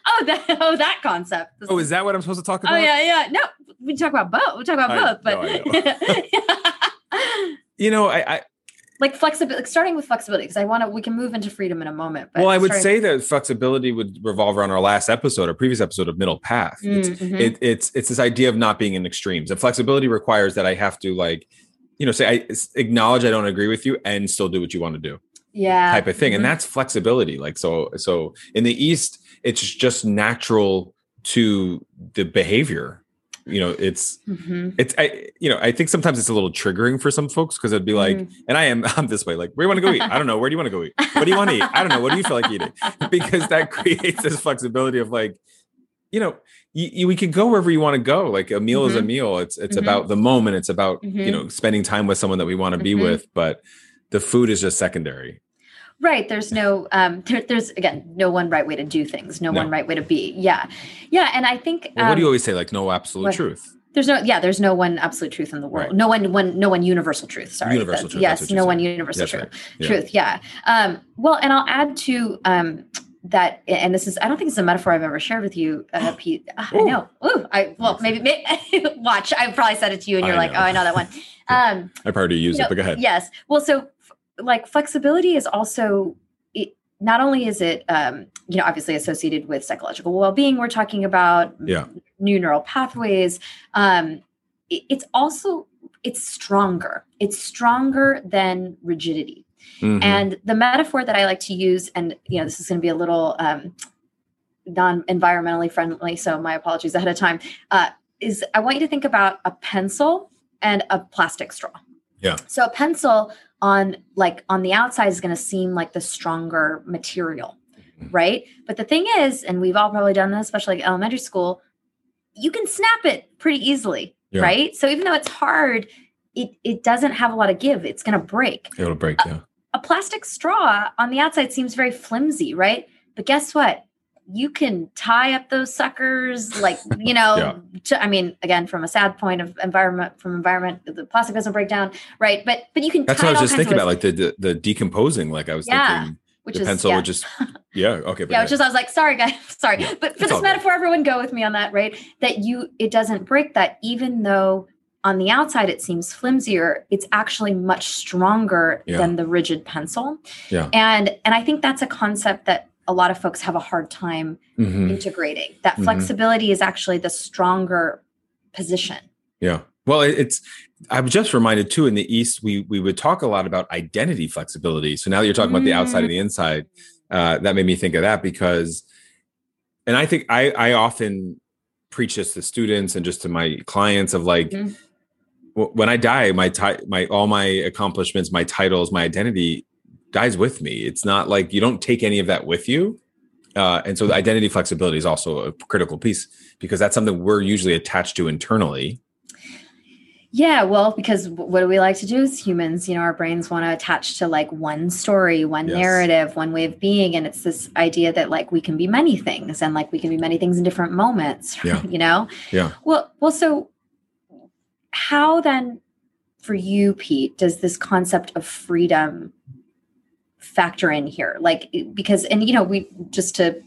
oh 0.07 0.25
that 0.27 0.45
oh 0.61 0.77
that 0.77 0.99
concept 1.03 1.53
Oh, 1.69 1.79
is 1.79 1.91
that 1.91 2.05
what 2.05 2.15
I'm 2.17 2.21
supposed 2.23 2.41
to 2.41 2.45
talk 2.45 2.63
oh, 2.65 2.69
about? 2.69 2.75
oh 2.75 2.83
yeah 2.83 3.01
yeah 3.03 3.29
no 3.31 3.41
we 3.81 3.95
talk 3.95 4.11
about 4.11 4.33
both. 4.33 4.59
We 4.59 4.65
talk 4.65 4.75
about 4.75 4.91
I- 4.91 5.15
both, 5.15 5.23
but 5.23 6.35
no, 7.13 7.53
you 7.79 7.91
know, 7.91 8.09
I, 8.09 8.35
I 8.37 8.41
like 9.01 9.15
flexibility, 9.15 9.57
like 9.57 9.67
starting 9.67 9.95
with 9.97 10.07
flexibility, 10.07 10.45
because 10.45 10.57
I 10.57 10.65
want 10.65 10.83
to. 10.83 10.89
We 10.89 11.03
can 11.03 11.15
move 11.15 11.35
into 11.35 11.51
freedom 11.51 11.83
in 11.83 11.89
a 11.89 11.93
moment. 11.93 12.31
But 12.33 12.41
well, 12.43 12.51
I 12.51 12.59
would 12.59 12.73
say 12.73 12.99
that 13.01 13.23
flexibility 13.23 13.93
would 13.93 14.19
revolve 14.23 14.57
around 14.57 14.71
our 14.71 14.81
last 14.81 15.09
episode, 15.09 15.49
our 15.49 15.55
previous 15.55 15.81
episode 15.81 16.09
of 16.09 16.19
middle 16.19 16.39
path. 16.39 16.79
It's 16.83 17.09
Mm, 17.09 17.31
mhm. 17.31 17.41
it, 17.41 17.59
it's 17.61 17.91
it's 17.95 18.09
this 18.09 18.19
idea 18.19 18.49
of 18.49 18.57
not 18.57 18.79
being 18.79 18.95
in 18.95 19.05
extremes. 19.07 19.51
And 19.51 19.61
flexibility 19.61 20.09
requires 20.09 20.55
that 20.55 20.67
I 20.67 20.75
have 20.75 20.99
to 21.01 21.15
like, 21.15 21.47
you 21.99 22.07
know, 22.07 22.13
say 22.13 22.27
i 22.29 22.47
acknowledge 22.75 23.25
I 23.25 23.31
don't 23.31 23.47
agree 23.47 23.69
with 23.69 23.87
you 23.87 23.99
and 24.05 24.31
still 24.31 24.49
do 24.49 24.61
what 24.61 24.73
you 24.75 24.81
want 24.81 24.95
to 24.95 25.01
do, 25.01 25.19
yeah, 25.53 25.93
type 25.93 26.07
of 26.07 26.17
thing. 26.17 26.35
And 26.35 26.43
mhm. 26.43 26.47
that's 26.49 26.65
flexibility. 26.65 27.39
Like 27.39 27.59
so, 27.59 27.91
so 27.97 28.35
in 28.55 28.65
the 28.65 28.85
East, 28.85 29.19
it's 29.43 29.63
just 29.63 30.05
natural 30.05 30.95
to 31.25 31.85
the 32.15 32.25
behavior. 32.25 33.03
You 33.49 33.61
know, 33.61 33.71
it's 33.79 34.19
Mhm. 34.29 34.75
it's 34.77 34.93
I 34.99 35.29
you 35.39 35.49
know 35.49 35.59
I 35.63 35.71
think 35.71 35.89
sometimes 35.89 36.19
it's 36.19 36.29
a 36.29 36.35
little 36.35 36.51
triggering 36.51 37.01
for 37.01 37.11
some 37.13 37.29
folks 37.29 37.57
because 37.57 37.73
it'd 37.73 37.85
be 37.87 37.93
like, 37.95 38.17
Mhm. 38.19 38.33
and 38.49 38.59
I 38.59 38.65
am 38.65 38.85
I'm 38.97 39.07
this 39.07 39.25
way. 39.25 39.37
Like, 39.37 39.53
where 39.55 39.65
do 39.65 39.67
you 39.67 39.69
want 39.69 39.79
to 39.79 40.01
go 40.01 40.05
eat? 40.05 40.11
I 40.13 40.19
don't 40.19 40.27
know. 40.27 40.37
Where 40.39 40.51
do 40.51 40.55
you 40.55 40.59
want 40.59 40.67
to 40.67 40.71
go 40.71 40.83
eat? 40.83 40.93
What 41.15 41.25
do 41.25 41.31
you 41.31 41.37
want 41.37 41.51
to 41.51 41.57
eat? 41.57 41.63
I 41.73 41.81
don't 41.83 41.91
know. 41.91 42.01
What 42.01 42.11
do 42.11 42.19
you 42.19 42.25
feel 42.25 42.41
like 42.41 42.51
eating? 42.51 42.73
Because 43.11 43.47
that 43.49 43.71
creates 43.71 44.23
this 44.23 44.41
flexibility 44.41 44.99
of 44.99 45.11
like, 45.11 45.37
you 46.11 46.19
know, 46.21 46.37
you, 46.73 46.91
you- 46.93 47.07
we 47.09 47.15
can 47.17 47.31
go 47.31 47.47
wherever 47.47 47.71
you 47.71 47.79
want 47.81 47.95
to 47.95 48.03
go. 48.03 48.29
Like 48.31 48.51
a 48.51 48.59
meal 48.61 48.85
is 48.87 48.97
a 48.97 49.01
Mhm. 49.03 49.07
meal. 49.07 49.39
It's 49.39 49.57
it's 49.59 49.77
Mhm. 49.77 49.83
about 49.83 50.09
the 50.09 50.17
moment. 50.17 50.57
It's 50.57 50.69
about 50.69 51.03
you 51.05 51.11
Mhm. 51.13 51.31
know 51.33 51.49
spending 51.49 51.83
time 51.85 52.07
with 52.09 52.19
someone 52.19 52.39
that 52.41 52.47
we 52.47 52.57
want 52.57 52.73
to 52.75 52.83
be 52.83 52.95
with. 52.97 53.27
But 53.33 53.61
the 54.11 54.19
food 54.21 54.51
is 54.51 54.61
just 54.61 54.77
secondary. 54.77 55.41
Right. 56.01 56.29
There's 56.29 56.53
no, 56.53 56.87
um, 56.93 57.23
there, 57.23 57.43
there's 57.43 57.71
again, 57.71 58.05
no 58.17 58.31
one 58.31 58.51
right 58.51 58.67
way 58.67 58.77
to 58.77 58.85
do 58.85 59.05
things, 59.05 59.41
no, 59.41 59.51
No. 59.51 59.61
one 59.63 59.71
right 59.71 59.87
way 59.87 59.95
to 59.95 60.03
be. 60.03 60.33
Yeah. 60.37 60.69
Yeah. 61.11 61.31
And 61.33 61.47
I 61.47 61.57
think, 61.57 61.91
Well, 61.97 62.09
what 62.09 62.15
do 62.17 62.21
you 62.21 62.27
um, 62.27 62.31
always 62.31 62.45
say? 62.45 62.53
Like 62.55 62.73
no 62.73 62.91
absolute 62.93 63.25
what- 63.25 63.35
truth. 63.35 63.75
there's 63.95 64.07
no, 64.07 64.19
yeah, 64.19 64.39
there's 64.39 64.61
no 64.61 64.75
one 64.75 64.99
absolute 64.99 65.33
truth 65.33 65.55
in 65.55 65.63
the 65.63 65.69
world. 65.69 65.87
Right. 65.89 65.97
No 65.97 66.07
one, 66.09 66.33
one, 66.33 66.59
no 66.59 66.69
one 66.69 66.83
universal 66.83 67.27
truth. 67.27 67.53
Sorry. 67.53 67.73
Universal 67.75 68.09
That's- 68.09 68.13
truth, 68.13 68.23
Yes. 68.23 68.51
No 68.51 68.63
said. 68.63 68.67
one 68.67 68.79
universal 68.81 69.21
That's 69.21 69.31
truth. 69.31 69.43
right. 69.45 69.53
Yeah. 69.79 69.87
Truth. 69.87 70.15
Yeah. 70.15 70.41
Um, 70.67 71.01
well, 71.17 71.39
and 71.41 71.51
I'll 71.53 71.67
add 71.67 71.97
to, 71.99 72.39
um, 72.45 72.85
that, 73.25 73.63
and 73.67 73.93
this 73.93 74.07
is, 74.07 74.17
I 74.23 74.29
don't 74.29 74.37
think 74.37 74.49
it's 74.49 74.59
a 74.59 74.63
metaphor 74.63 74.93
I've 74.93 75.03
ever 75.03 75.19
shared 75.19 75.43
with 75.43 75.57
you, 75.57 75.85
uh, 75.95 76.15
Pete. 76.19 76.47
Ah, 76.59 76.69
I 76.73 76.77
know. 76.83 77.09
Ooh, 77.25 77.47
I, 77.51 77.75
well, 77.79 77.99
maybe, 78.01 78.21
may 78.21 78.45
watch, 78.99 79.33
I 79.37 79.51
probably 79.51 79.75
said 79.77 79.93
it 79.93 80.03
to 80.03 80.11
you 80.11 80.19
and 80.19 80.27
you're 80.27 80.37
like, 80.37 80.53
know. 80.53 80.59
oh, 80.59 80.63
I 80.63 80.73
know 80.73 80.85
that 80.85 80.95
one. 80.95 81.09
Um, 81.49 81.93
I 82.05 82.11
probably 82.11 82.39
use 82.39 82.57
you 82.57 82.59
know, 82.59 82.65
it, 82.65 82.69
but 82.71 82.75
go 82.75 82.81
ahead. 82.81 82.99
Yes. 82.99 83.31
Well, 83.47 83.61
so 83.61 83.87
like 84.39 84.67
flexibility 84.67 85.37
is 85.37 85.47
also 85.47 86.15
it, 86.55 86.75
not 87.01 87.21
only 87.21 87.47
is 87.47 87.61
it 87.61 87.85
um, 87.89 88.27
you 88.49 88.57
know 88.59 88.65
obviously 88.65 88.95
associated 88.95 89.49
with 89.49 89.65
psychological 89.65 90.13
well-being. 90.13 90.57
We're 90.59 90.69
talking 90.69 91.05
about 91.05 91.55
Yeah. 91.65 91.87
new 92.19 92.39
neural 92.41 92.61
pathways. 92.63 93.41
Um, 93.75 94.23
it- 94.71 94.85
it's 94.89 95.05
also 95.15 95.67
it's 96.03 96.23
stronger. 96.23 97.05
It's 97.19 97.39
stronger 97.39 98.21
than 98.25 98.77
rigidity. 98.83 99.45
Mhm. 99.81 100.05
And 100.05 100.37
the 100.45 100.55
metaphor 100.55 101.05
that 101.05 101.17
I 101.17 101.25
like 101.27 101.41
to 101.41 101.55
use, 101.55 101.91
and 101.97 102.15
you 102.29 102.39
know, 102.39 102.45
this 102.45 102.61
is 102.61 102.69
going 102.69 102.79
to 102.79 102.83
be 102.83 102.89
a 102.89 102.95
little 102.95 103.35
um, 103.41 103.75
non-environmentally 104.67 105.71
friendly, 105.71 106.17
so 106.17 106.41
my 106.41 106.55
apologies 106.55 106.95
ahead 106.95 107.09
of 107.09 107.17
time. 107.17 107.39
Uh, 107.71 107.91
is 108.21 108.45
I 108.55 108.61
want 108.61 108.77
you 108.77 108.81
to 108.81 108.89
think 108.89 109.05
about 109.05 109.41
a 109.45 109.51
pencil 109.51 110.31
and 110.63 110.85
a 110.91 111.01
plastic 111.01 111.53
straw. 111.53 111.71
Yeah. 112.21 112.37
So 112.47 112.65
a 112.65 112.71
pencil 112.71 113.33
on 113.63 113.97
like 114.17 114.45
on 114.49 114.63
the 114.63 114.73
outside 114.73 115.09
is 115.09 115.21
going 115.21 115.35
to 115.35 115.41
seem 115.41 115.73
like 115.75 115.93
the 115.93 116.01
stronger 116.01 116.83
material, 116.87 117.57
Mhm. 118.01 118.09
right? 118.13 118.45
But 118.67 118.77
the 118.77 118.85
thing 118.85 119.07
is, 119.19 119.43
and 119.43 119.61
we've 119.61 119.77
all 119.77 119.91
probably 119.91 120.13
done 120.13 120.31
this, 120.31 120.47
especially 120.47 120.77
like 120.77 120.87
elementary 120.87 121.19
school, 121.19 121.61
you 122.35 122.51
can 122.51 122.67
snap 122.67 123.05
it 123.05 123.31
pretty 123.39 123.59
easily, 123.67 124.15
Yeah. 124.31 124.43
right? 124.43 124.77
So 124.77 124.89
even 124.89 125.05
though 125.05 125.15
it's 125.15 125.29
hard, 125.29 125.89
it 126.35 126.51
it 126.65 126.83
doesn't 126.85 127.13
have 127.13 127.33
a 127.33 127.37
lot 127.37 127.49
of 127.51 127.59
give. 127.59 127.85
It's 127.87 128.03
going 128.03 128.19
to 128.19 128.25
break 128.25 128.69
It'll 128.79 128.95
break. 128.95 129.19
Yeah. 129.25 129.41
a 129.73 129.79
plastic 129.79 130.25
straw 130.27 130.91
on 130.99 131.11
the 131.11 131.19
outside 131.21 131.53
seems 131.53 131.75
very 131.75 131.91
flimsy, 131.93 132.53
right? 132.55 132.87
But 133.15 133.25
guess 133.25 133.55
what? 133.55 133.83
You 134.33 134.51
can 134.51 134.91
tie 134.97 135.35
up 135.35 135.51
those 135.51 135.75
suckers, 135.75 136.61
like 136.61 136.79
you 136.99 137.15
know. 137.15 137.37
Yeah. 137.37 137.55
to- 137.85 138.03
I 138.03 138.09
mean, 138.09 138.37
again, 138.43 138.67
from 138.67 138.83
a 138.85 138.89
sad 138.89 139.19
point 139.19 139.41
of 139.41 139.57
environment, 139.63 140.21
from 140.21 140.35
environment, 140.35 140.81
the 140.87 141.05
plastic 141.07 141.35
doesn't 141.35 141.53
break 141.53 141.69
down, 141.69 141.93
right? 142.19 142.45
But 142.45 142.65
but 142.75 142.83
you 142.83 142.91
can. 142.91 143.05
That's 143.07 143.21
tie 143.21 143.29
what 143.29 143.37
I 143.37 143.41
was 143.41 143.51
just 143.51 143.57
thinking 143.57 143.75
about, 143.75 143.87
like 143.87 144.01
the, 144.01 144.11
the 144.11 144.35
the 144.39 144.55
decomposing. 144.55 145.31
Like 145.31 145.49
I 145.49 145.55
was 145.55 145.67
Yeah, 145.69 145.99
thinking, 146.01 146.19
which 146.43 146.57
the 146.57 146.63
is 146.63 146.67
pencil 146.69 146.91
yeah. 146.91 146.97
would 146.97 147.05
just 147.05 147.25
yeah 147.75 147.89
okay. 147.89 148.25
But 148.25 148.33
yeah, 148.33 148.43
which 148.43 148.53
is 148.53 148.61
I 148.61 148.67
was 148.67 148.75
like, 148.75 148.91
sorry 148.91 149.17
guys, 149.17 149.35
sorry. 149.59 149.81
Yeah, 149.83 149.95
but 150.01 150.15
for 150.15 150.19
this 150.25 150.33
all 150.33 150.39
good. 150.41 150.45
metaphor, 150.45 150.73
everyone 150.73 151.03
go 151.05 151.21
with 151.21 151.33
me 151.33 151.45
on 151.45 151.53
that, 151.53 151.73
right? 151.73 151.97
That 152.21 152.39
you 152.39 152.69
it 152.79 152.91
doesn't 152.91 153.25
break 153.25 153.55
that, 153.55 153.79
even 153.83 154.23
though 154.25 154.67
on 155.05 155.19
the 155.19 155.31
outside 155.31 155.71
it 155.71 155.81
seems 155.81 156.13
flimsier, 156.13 156.85
it's 156.91 157.07
actually 157.13 157.55
much 157.55 157.87
stronger 157.87 158.83
Yeah. 158.87 158.97
than 158.99 159.15
the 159.15 159.25
rigid 159.25 159.65
pencil. 159.65 160.19
Yeah. 160.51 160.69
And 160.73 161.17
and 161.25 161.33
I 161.33 161.45
think 161.45 161.63
that's 161.63 161.81
a 161.81 161.87
concept 161.87 162.47
that 162.47 162.69
a 162.89 162.93
lot 162.95 163.11
of 163.11 163.19
folks 163.19 163.41
have 163.43 163.55
a 163.55 163.61
hard 163.61 163.91
time 163.91 164.39
Mhm. 164.59 164.91
integrating. 164.91 165.55
That 165.63 165.77
Mhm. 165.77 165.85
flexibility 165.85 166.51
is 166.53 166.61
actually 166.61 166.99
the 166.99 167.11
stronger 167.11 168.03
position. 168.55 168.99
Yeah. 169.41 169.63
Well, 169.87 170.01
it's. 170.03 170.41
I'm 170.91 171.09
just 171.09 171.33
reminded 171.33 171.71
too. 171.71 171.87
In 171.87 171.95
the 171.95 172.07
East, 172.15 172.43
we 172.43 172.61
we 172.69 172.81
would 172.81 172.97
talk 172.97 173.23
a 173.23 173.27
lot 173.27 173.47
about 173.47 173.71
identity 173.71 174.29
flexibility. 174.29 174.97
So 174.97 175.11
now 175.11 175.21
that 175.21 175.27
you're 175.27 175.35
talking 175.35 175.51
about 175.55 175.65
the 175.65 175.73
outside 175.73 176.03
and 176.05 176.11
the 176.11 176.19
inside, 176.19 176.67
uh, 177.11 177.39
that 177.39 177.55
made 177.55 177.67
me 177.67 177.77
think 177.77 177.95
of 177.95 178.03
that 178.03 178.23
because, 178.23 178.83
and 179.87 179.97
I 179.97 180.07
think 180.07 180.27
I 180.29 180.51
I 180.53 180.73
often 180.73 181.41
preach 181.91 182.17
this 182.17 182.35
to 182.35 182.43
students 182.43 182.95
and 182.97 183.05
just 183.05 183.23
to 183.23 183.29
my 183.29 183.59
clients 183.67 184.13
of 184.13 184.25
like, 184.25 184.51
Mhm. 184.51 184.77
w- 185.55 185.73
when 185.75 185.89
I 185.89 185.97
die, 185.97 186.33
my 186.33 186.49
ti- 186.49 186.85
my 186.89 187.07
all 187.07 187.27
my 187.27 187.45
accomplishments, 187.45 188.33
my 188.33 188.45
titles, 188.45 188.91
my 188.93 189.03
identity 189.05 189.65
dies 190.11 190.37
with 190.37 190.63
me. 190.63 190.83
It's 190.83 191.05
not 191.05 191.29
like 191.29 191.53
you 191.53 191.61
don't 191.61 191.81
take 191.81 192.03
any 192.03 192.19
of 192.19 192.27
that 192.27 192.47
with 192.47 192.69
you. 192.69 192.99
Uh, 193.55 193.81
and 193.87 193.97
so 193.97 194.07
the 194.07 194.15
identity 194.15 194.49
flexibility 194.49 194.99
is 194.99 195.07
also 195.07 195.39
a 195.39 195.53
critical 195.53 195.97
piece 195.97 196.29
because 196.59 196.79
that's 196.79 196.95
something 196.95 197.23
we're 197.23 197.41
usually 197.41 197.75
attached 197.75 198.17
to 198.17 198.29
internally. 198.29 199.01
Yeah, 200.31 200.65
well, 200.65 200.93
because 200.95 201.31
what 201.31 201.61
do 201.61 201.69
we 201.69 201.81
like 201.81 201.97
to 201.99 202.07
do 202.07 202.19
as 202.23 202.39
humans? 202.39 202.87
You 202.89 202.95
know, 202.95 203.01
our 203.01 203.15
brains 203.15 203.49
want 203.49 203.65
to 203.65 203.73
attach 203.73 204.19
to 204.19 204.29
like 204.29 204.53
one 204.53 204.91
story, 204.91 205.47
one 205.47 205.67
Yes. 205.69 205.79
narrative, 205.79 206.37
one 206.37 206.53
way 206.53 206.67
of 206.67 206.79
being. 206.79 207.17
And 207.17 207.27
it's 207.27 207.43
this 207.43 207.71
idea 207.77 208.13
that 208.13 208.29
like 208.29 208.53
we 208.53 208.61
can 208.61 208.77
be 208.77 208.87
many 208.87 209.17
things 209.17 209.63
and 209.63 209.73
like 209.73 209.91
we 209.93 209.99
can 209.99 210.11
be 210.11 210.19
many 210.19 210.37
things 210.37 210.59
in 210.59 210.65
different 210.65 210.93
moments, 210.93 211.57
Yeah. 211.65 211.83
you 211.87 211.97
know? 211.97 212.29
Yeah. 212.53 212.73
Well, 212.85 213.11
well, 213.21 213.33
so 213.33 213.71
how 214.91 215.41
then 215.41 215.81
for 216.43 216.55
you, 216.55 216.93
Pete, 216.95 217.39
does 217.39 217.61
this 217.61 217.79
concept 217.79 218.33
of 218.37 218.45
freedom 218.45 219.33
factor 220.47 220.91
in 220.91 221.07
here? 221.07 221.37
Like, 221.41 221.75
because, 221.95 222.25
and 222.25 222.47
you 222.47 222.55
know, 222.55 222.63
we 222.63 222.89
just 223.11 223.35
to, 223.37 223.63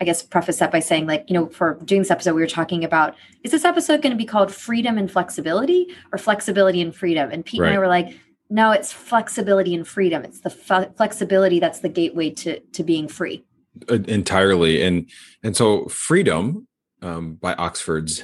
I 0.00 0.04
guess, 0.04 0.22
preface 0.22 0.58
that 0.58 0.72
by 0.72 0.80
saying, 0.80 1.06
like, 1.06 1.24
you 1.28 1.34
know, 1.34 1.46
for 1.46 1.74
doing 1.84 2.02
this 2.02 2.10
episode, 2.10 2.34
we 2.34 2.42
were 2.42 2.46
talking 2.46 2.84
about 2.84 3.14
is 3.42 3.52
this 3.52 3.64
episode 3.64 4.02
going 4.02 4.12
to 4.12 4.16
be 4.16 4.24
called 4.24 4.52
Freedom 4.52 4.98
and 4.98 5.10
Flexibility 5.10 5.94
or 6.12 6.18
Flexibility 6.18 6.80
and 6.80 6.94
Freedom? 6.94 7.30
And 7.30 7.44
Pete 7.44 7.60
and 7.60 7.72
I 7.72 7.78
were 7.78 7.88
like, 7.88 8.14
no, 8.50 8.72
it's 8.72 8.92
flexibility 8.92 9.74
and 9.74 9.86
freedom. 9.86 10.24
It's 10.24 10.40
the 10.40 10.50
fe- 10.50 10.90
flexibility 10.96 11.60
that's 11.60 11.80
the 11.80 11.88
gateway 11.88 12.30
to 12.30 12.60
to 12.60 12.84
being 12.84 13.08
free. 13.08 13.44
Entirely 13.88 14.82
and 14.82 15.10
and 15.42 15.56
so 15.56 15.86
freedom 15.86 16.68
um, 17.02 17.34
by 17.34 17.54
oxford's 17.54 18.22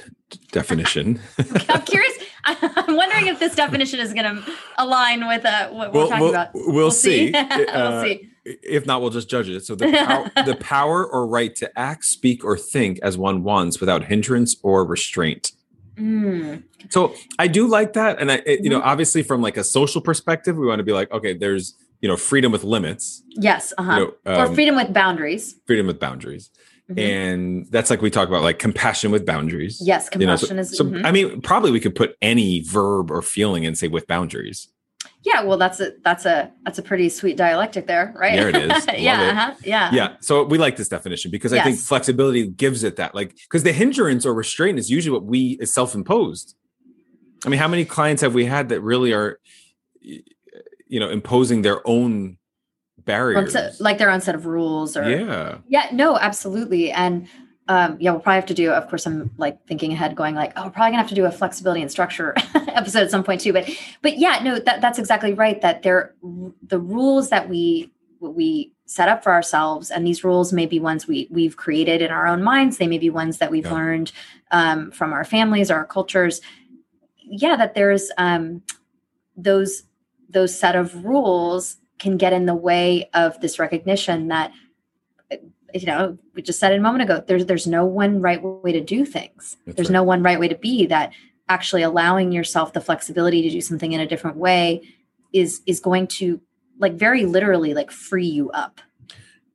definition 0.51 1.19
I'm 1.69 1.81
curious. 1.81 2.13
I'm 2.45 2.95
wondering 2.95 3.27
if 3.27 3.39
this 3.39 3.55
definition 3.55 3.99
is 3.99 4.13
going 4.13 4.35
to 4.37 4.43
align 4.77 5.27
with 5.27 5.45
uh, 5.45 5.69
what 5.69 5.93
we're 5.93 5.99
we'll, 5.99 6.07
talking 6.09 6.21
we'll, 6.23 6.29
about. 6.31 6.49
we'll, 6.53 6.91
see, 6.91 7.31
we'll 7.33 7.69
Uh, 7.69 8.03
see. 8.03 8.29
if 8.45 8.85
not 8.85 9.01
we'll 9.01 9.11
just 9.11 9.29
judge 9.29 9.47
it 9.49 9.63
so 9.65 9.75
the, 9.75 9.87
pow- 9.91 10.43
the 10.45 10.55
power 10.55 11.05
or 11.05 11.27
right 11.27 11.55
to 11.55 11.71
act 11.79 12.03
speak 12.05 12.43
or 12.43 12.57
think 12.57 12.99
as 13.03 13.17
one 13.17 13.43
wants 13.43 13.79
without 13.79 14.05
hindrance 14.05 14.55
or 14.63 14.83
restraint 14.85 15.51
Mm, 15.97 16.63
so 16.89 17.13
i 17.37 17.47
do 17.47 17.67
like 17.67 17.93
that 17.93 18.19
and 18.19 18.31
i 18.31 18.35
it, 18.45 18.63
you 18.63 18.69
know 18.69 18.79
Mhm. 18.79 18.85
obviously 18.85 19.21
from 19.23 19.41
like 19.41 19.57
a 19.57 19.63
social 19.63 19.99
perspective 20.01 20.55
we 20.57 20.65
want 20.65 20.79
to 20.79 20.83
be 20.83 20.93
like 20.93 21.11
okay 21.11 21.33
there's 21.33 21.75
you 21.99 22.07
know 22.07 22.15
freedom 22.15 22.51
with 22.51 22.63
limits 22.63 23.21
yes. 23.31 23.73
Uh 23.77 23.83
huh. 23.83 23.91
you 23.99 24.05
know, 24.25 24.33
or 24.41 24.45
um, 24.47 24.55
freedom 24.55 24.75
with 24.77 24.91
boundaries. 24.93 25.55
freedom 25.67 25.85
with 25.87 25.99
boundaries 25.99 26.49
Mhm. 26.95 26.99
and 26.99 27.67
that's 27.69 27.89
like 27.89 28.01
we 28.01 28.09
talk 28.09 28.27
about 28.27 28.43
like 28.43 28.59
compassion 28.59 29.11
with 29.11 29.25
boundaries 29.25 29.81
yes. 29.83 30.09
you 30.13 30.25
know, 30.25 30.33
Compassion 30.35 30.59
is. 30.59 30.77
so 30.77 30.85
mhm. 30.85 31.05
i 31.05 31.11
mean 31.11 31.41
probably 31.41 31.71
we 31.71 31.79
could 31.79 31.95
put 31.95 32.15
any 32.21 32.61
verb 32.61 33.11
or 33.11 33.21
feeling 33.21 33.65
and 33.65 33.77
say 33.77 33.87
with 33.87 34.07
boundaries 34.07 34.67
yeah. 35.23 35.43
Well, 35.43 35.57
that's 35.57 35.79
a 35.79 35.91
that's 36.03 36.25
a 36.25 36.51
that's 36.65 36.79
a 36.79 36.81
pretty 36.81 37.07
sweet 37.09 37.37
dialectic 37.37 37.85
there, 37.85 38.13
right? 38.15 38.35
There 38.35 38.49
it 38.49 38.55
is. 38.55 38.87
Yeah. 38.97 39.21
it. 39.21 39.29
Uh-huh. 39.29 39.53
Yeah. 39.63 39.89
yeah 39.93 40.15
so 40.19 40.43
we 40.43 40.57
like 40.57 40.75
this 40.75 40.89
definition 40.89 41.31
because 41.31 41.53
i 41.53 41.61
think 41.61 41.79
flexibility 41.79 42.47
gives 42.47 42.83
it 42.83 42.97
that 42.97 43.15
like 43.15 43.35
because 43.35 43.63
the 43.63 43.71
hindrance 43.71 44.25
or 44.25 44.33
restraint 44.33 44.77
is 44.77 44.91
usually 44.91 45.13
what 45.13 45.23
we 45.23 45.57
is 45.59 45.73
self-imposed 45.73 46.55
i 47.45 47.49
mean 47.49 47.59
how 47.59 47.67
many 47.67 47.85
clients 47.85 48.21
have 48.21 48.33
we 48.33 48.45
had 48.45 48.69
that 48.69 48.81
really 48.81 49.13
are 49.13 49.39
you 50.01 50.99
know 50.99 51.09
imposing 51.09 51.61
their 51.61 51.87
own 51.87 52.37
barriers 53.05 53.53
to- 53.53 53.73
like 53.79 53.97
their 53.97 54.09
own 54.09 54.21
set 54.21 54.35
of 54.35 54.45
rules 54.45 54.95
or 54.97 55.09
yeah 55.09 55.57
Yeah, 55.67 55.87
no, 55.91 56.17
absolutely. 56.17 56.91
And 56.91 57.27
um, 57.67 57.95
yeah, 58.01 58.11
we'll 58.11 58.19
probably 58.19 58.35
have 58.37 58.47
to 58.47 58.53
do. 58.53 58.71
Of 58.71 58.89
course, 58.89 59.05
I'm 59.05 59.31
like 59.37 59.65
thinking 59.65 59.93
ahead, 59.93 60.15
going 60.15 60.35
like, 60.35 60.51
oh, 60.57 60.65
we're 60.65 60.71
probably 60.71 60.91
gonna 60.91 61.03
have 61.03 61.09
to 61.09 61.15
do 61.15 61.25
a 61.25 61.31
flexibility 61.31 61.81
and 61.81 61.89
structure 61.91 62.33
episode 62.55 63.03
at 63.03 63.11
some 63.11 63.23
point 63.23 63.39
too. 63.41 63.53
But, 63.53 63.69
but 64.01 64.17
yeah, 64.17 64.41
no, 64.43 64.59
that 64.59 64.81
that's 64.81 64.99
exactly 64.99 65.33
right. 65.33 65.61
That 65.61 65.83
there, 65.83 66.13
the 66.67 66.79
rules 66.79 67.29
that 67.29 67.47
we 67.47 67.91
we 68.19 68.73
set 68.85 69.07
up 69.07 69.23
for 69.23 69.31
ourselves, 69.31 69.89
and 69.89 70.05
these 70.05 70.23
rules 70.23 70.51
may 70.51 70.65
be 70.65 70.79
ones 70.79 71.07
we 71.07 71.27
we've 71.31 71.55
created 71.55 72.01
in 72.01 72.11
our 72.11 72.27
own 72.27 72.43
minds. 72.43 72.77
They 72.77 72.87
may 72.87 72.97
be 72.97 73.09
ones 73.09 73.37
that 73.37 73.51
we've 73.51 73.65
Yeah. 73.65 73.73
learned 73.73 74.11
um, 74.51 74.91
from 74.91 75.13
our 75.13 75.23
families 75.23 75.71
or 75.71 75.75
our 75.75 75.85
cultures. 75.85 76.41
Yeah, 77.23 77.55
that 77.55 77.73
there's 77.73 78.11
um, 78.17 78.63
those 79.37 79.83
those 80.29 80.57
set 80.57 80.75
of 80.75 81.05
rules 81.05 81.77
can 82.01 82.17
get 82.17 82.33
in 82.33 82.45
the 82.45 82.55
way 82.55 83.09
of 83.13 83.39
this 83.41 83.59
recognition 83.59 84.27
that 84.29 84.51
you 85.73 85.85
know 85.85 86.17
we 86.33 86.41
just 86.41 86.59
said 86.59 86.73
it 86.73 86.79
a 86.79 86.81
moment 86.81 87.03
ago 87.03 87.23
there's 87.27 87.45
there's 87.45 87.67
no 87.67 87.85
one 87.85 88.21
right 88.21 88.43
way 88.43 88.71
to 88.71 88.81
do 88.81 89.05
things 89.05 89.57
That's 89.65 89.75
there's 89.77 89.89
right. 89.89 89.93
no 89.93 90.03
one 90.03 90.21
right 90.23 90.39
way 90.39 90.47
to 90.47 90.57
be 90.57 90.87
that 90.87 91.13
actually 91.47 91.83
allowing 91.83 92.31
yourself 92.31 92.73
the 92.73 92.81
flexibility 92.81 93.41
to 93.43 93.49
do 93.49 93.61
something 93.61 93.91
in 93.91 93.99
a 93.99 94.07
different 94.07 94.37
way 94.37 94.81
is 95.31 95.61
is 95.65 95.79
going 95.79 96.07
to 96.07 96.41
like 96.79 96.93
very 96.93 97.25
literally 97.25 97.73
like 97.73 97.91
free 97.91 98.25
you 98.27 98.49
up 98.51 98.81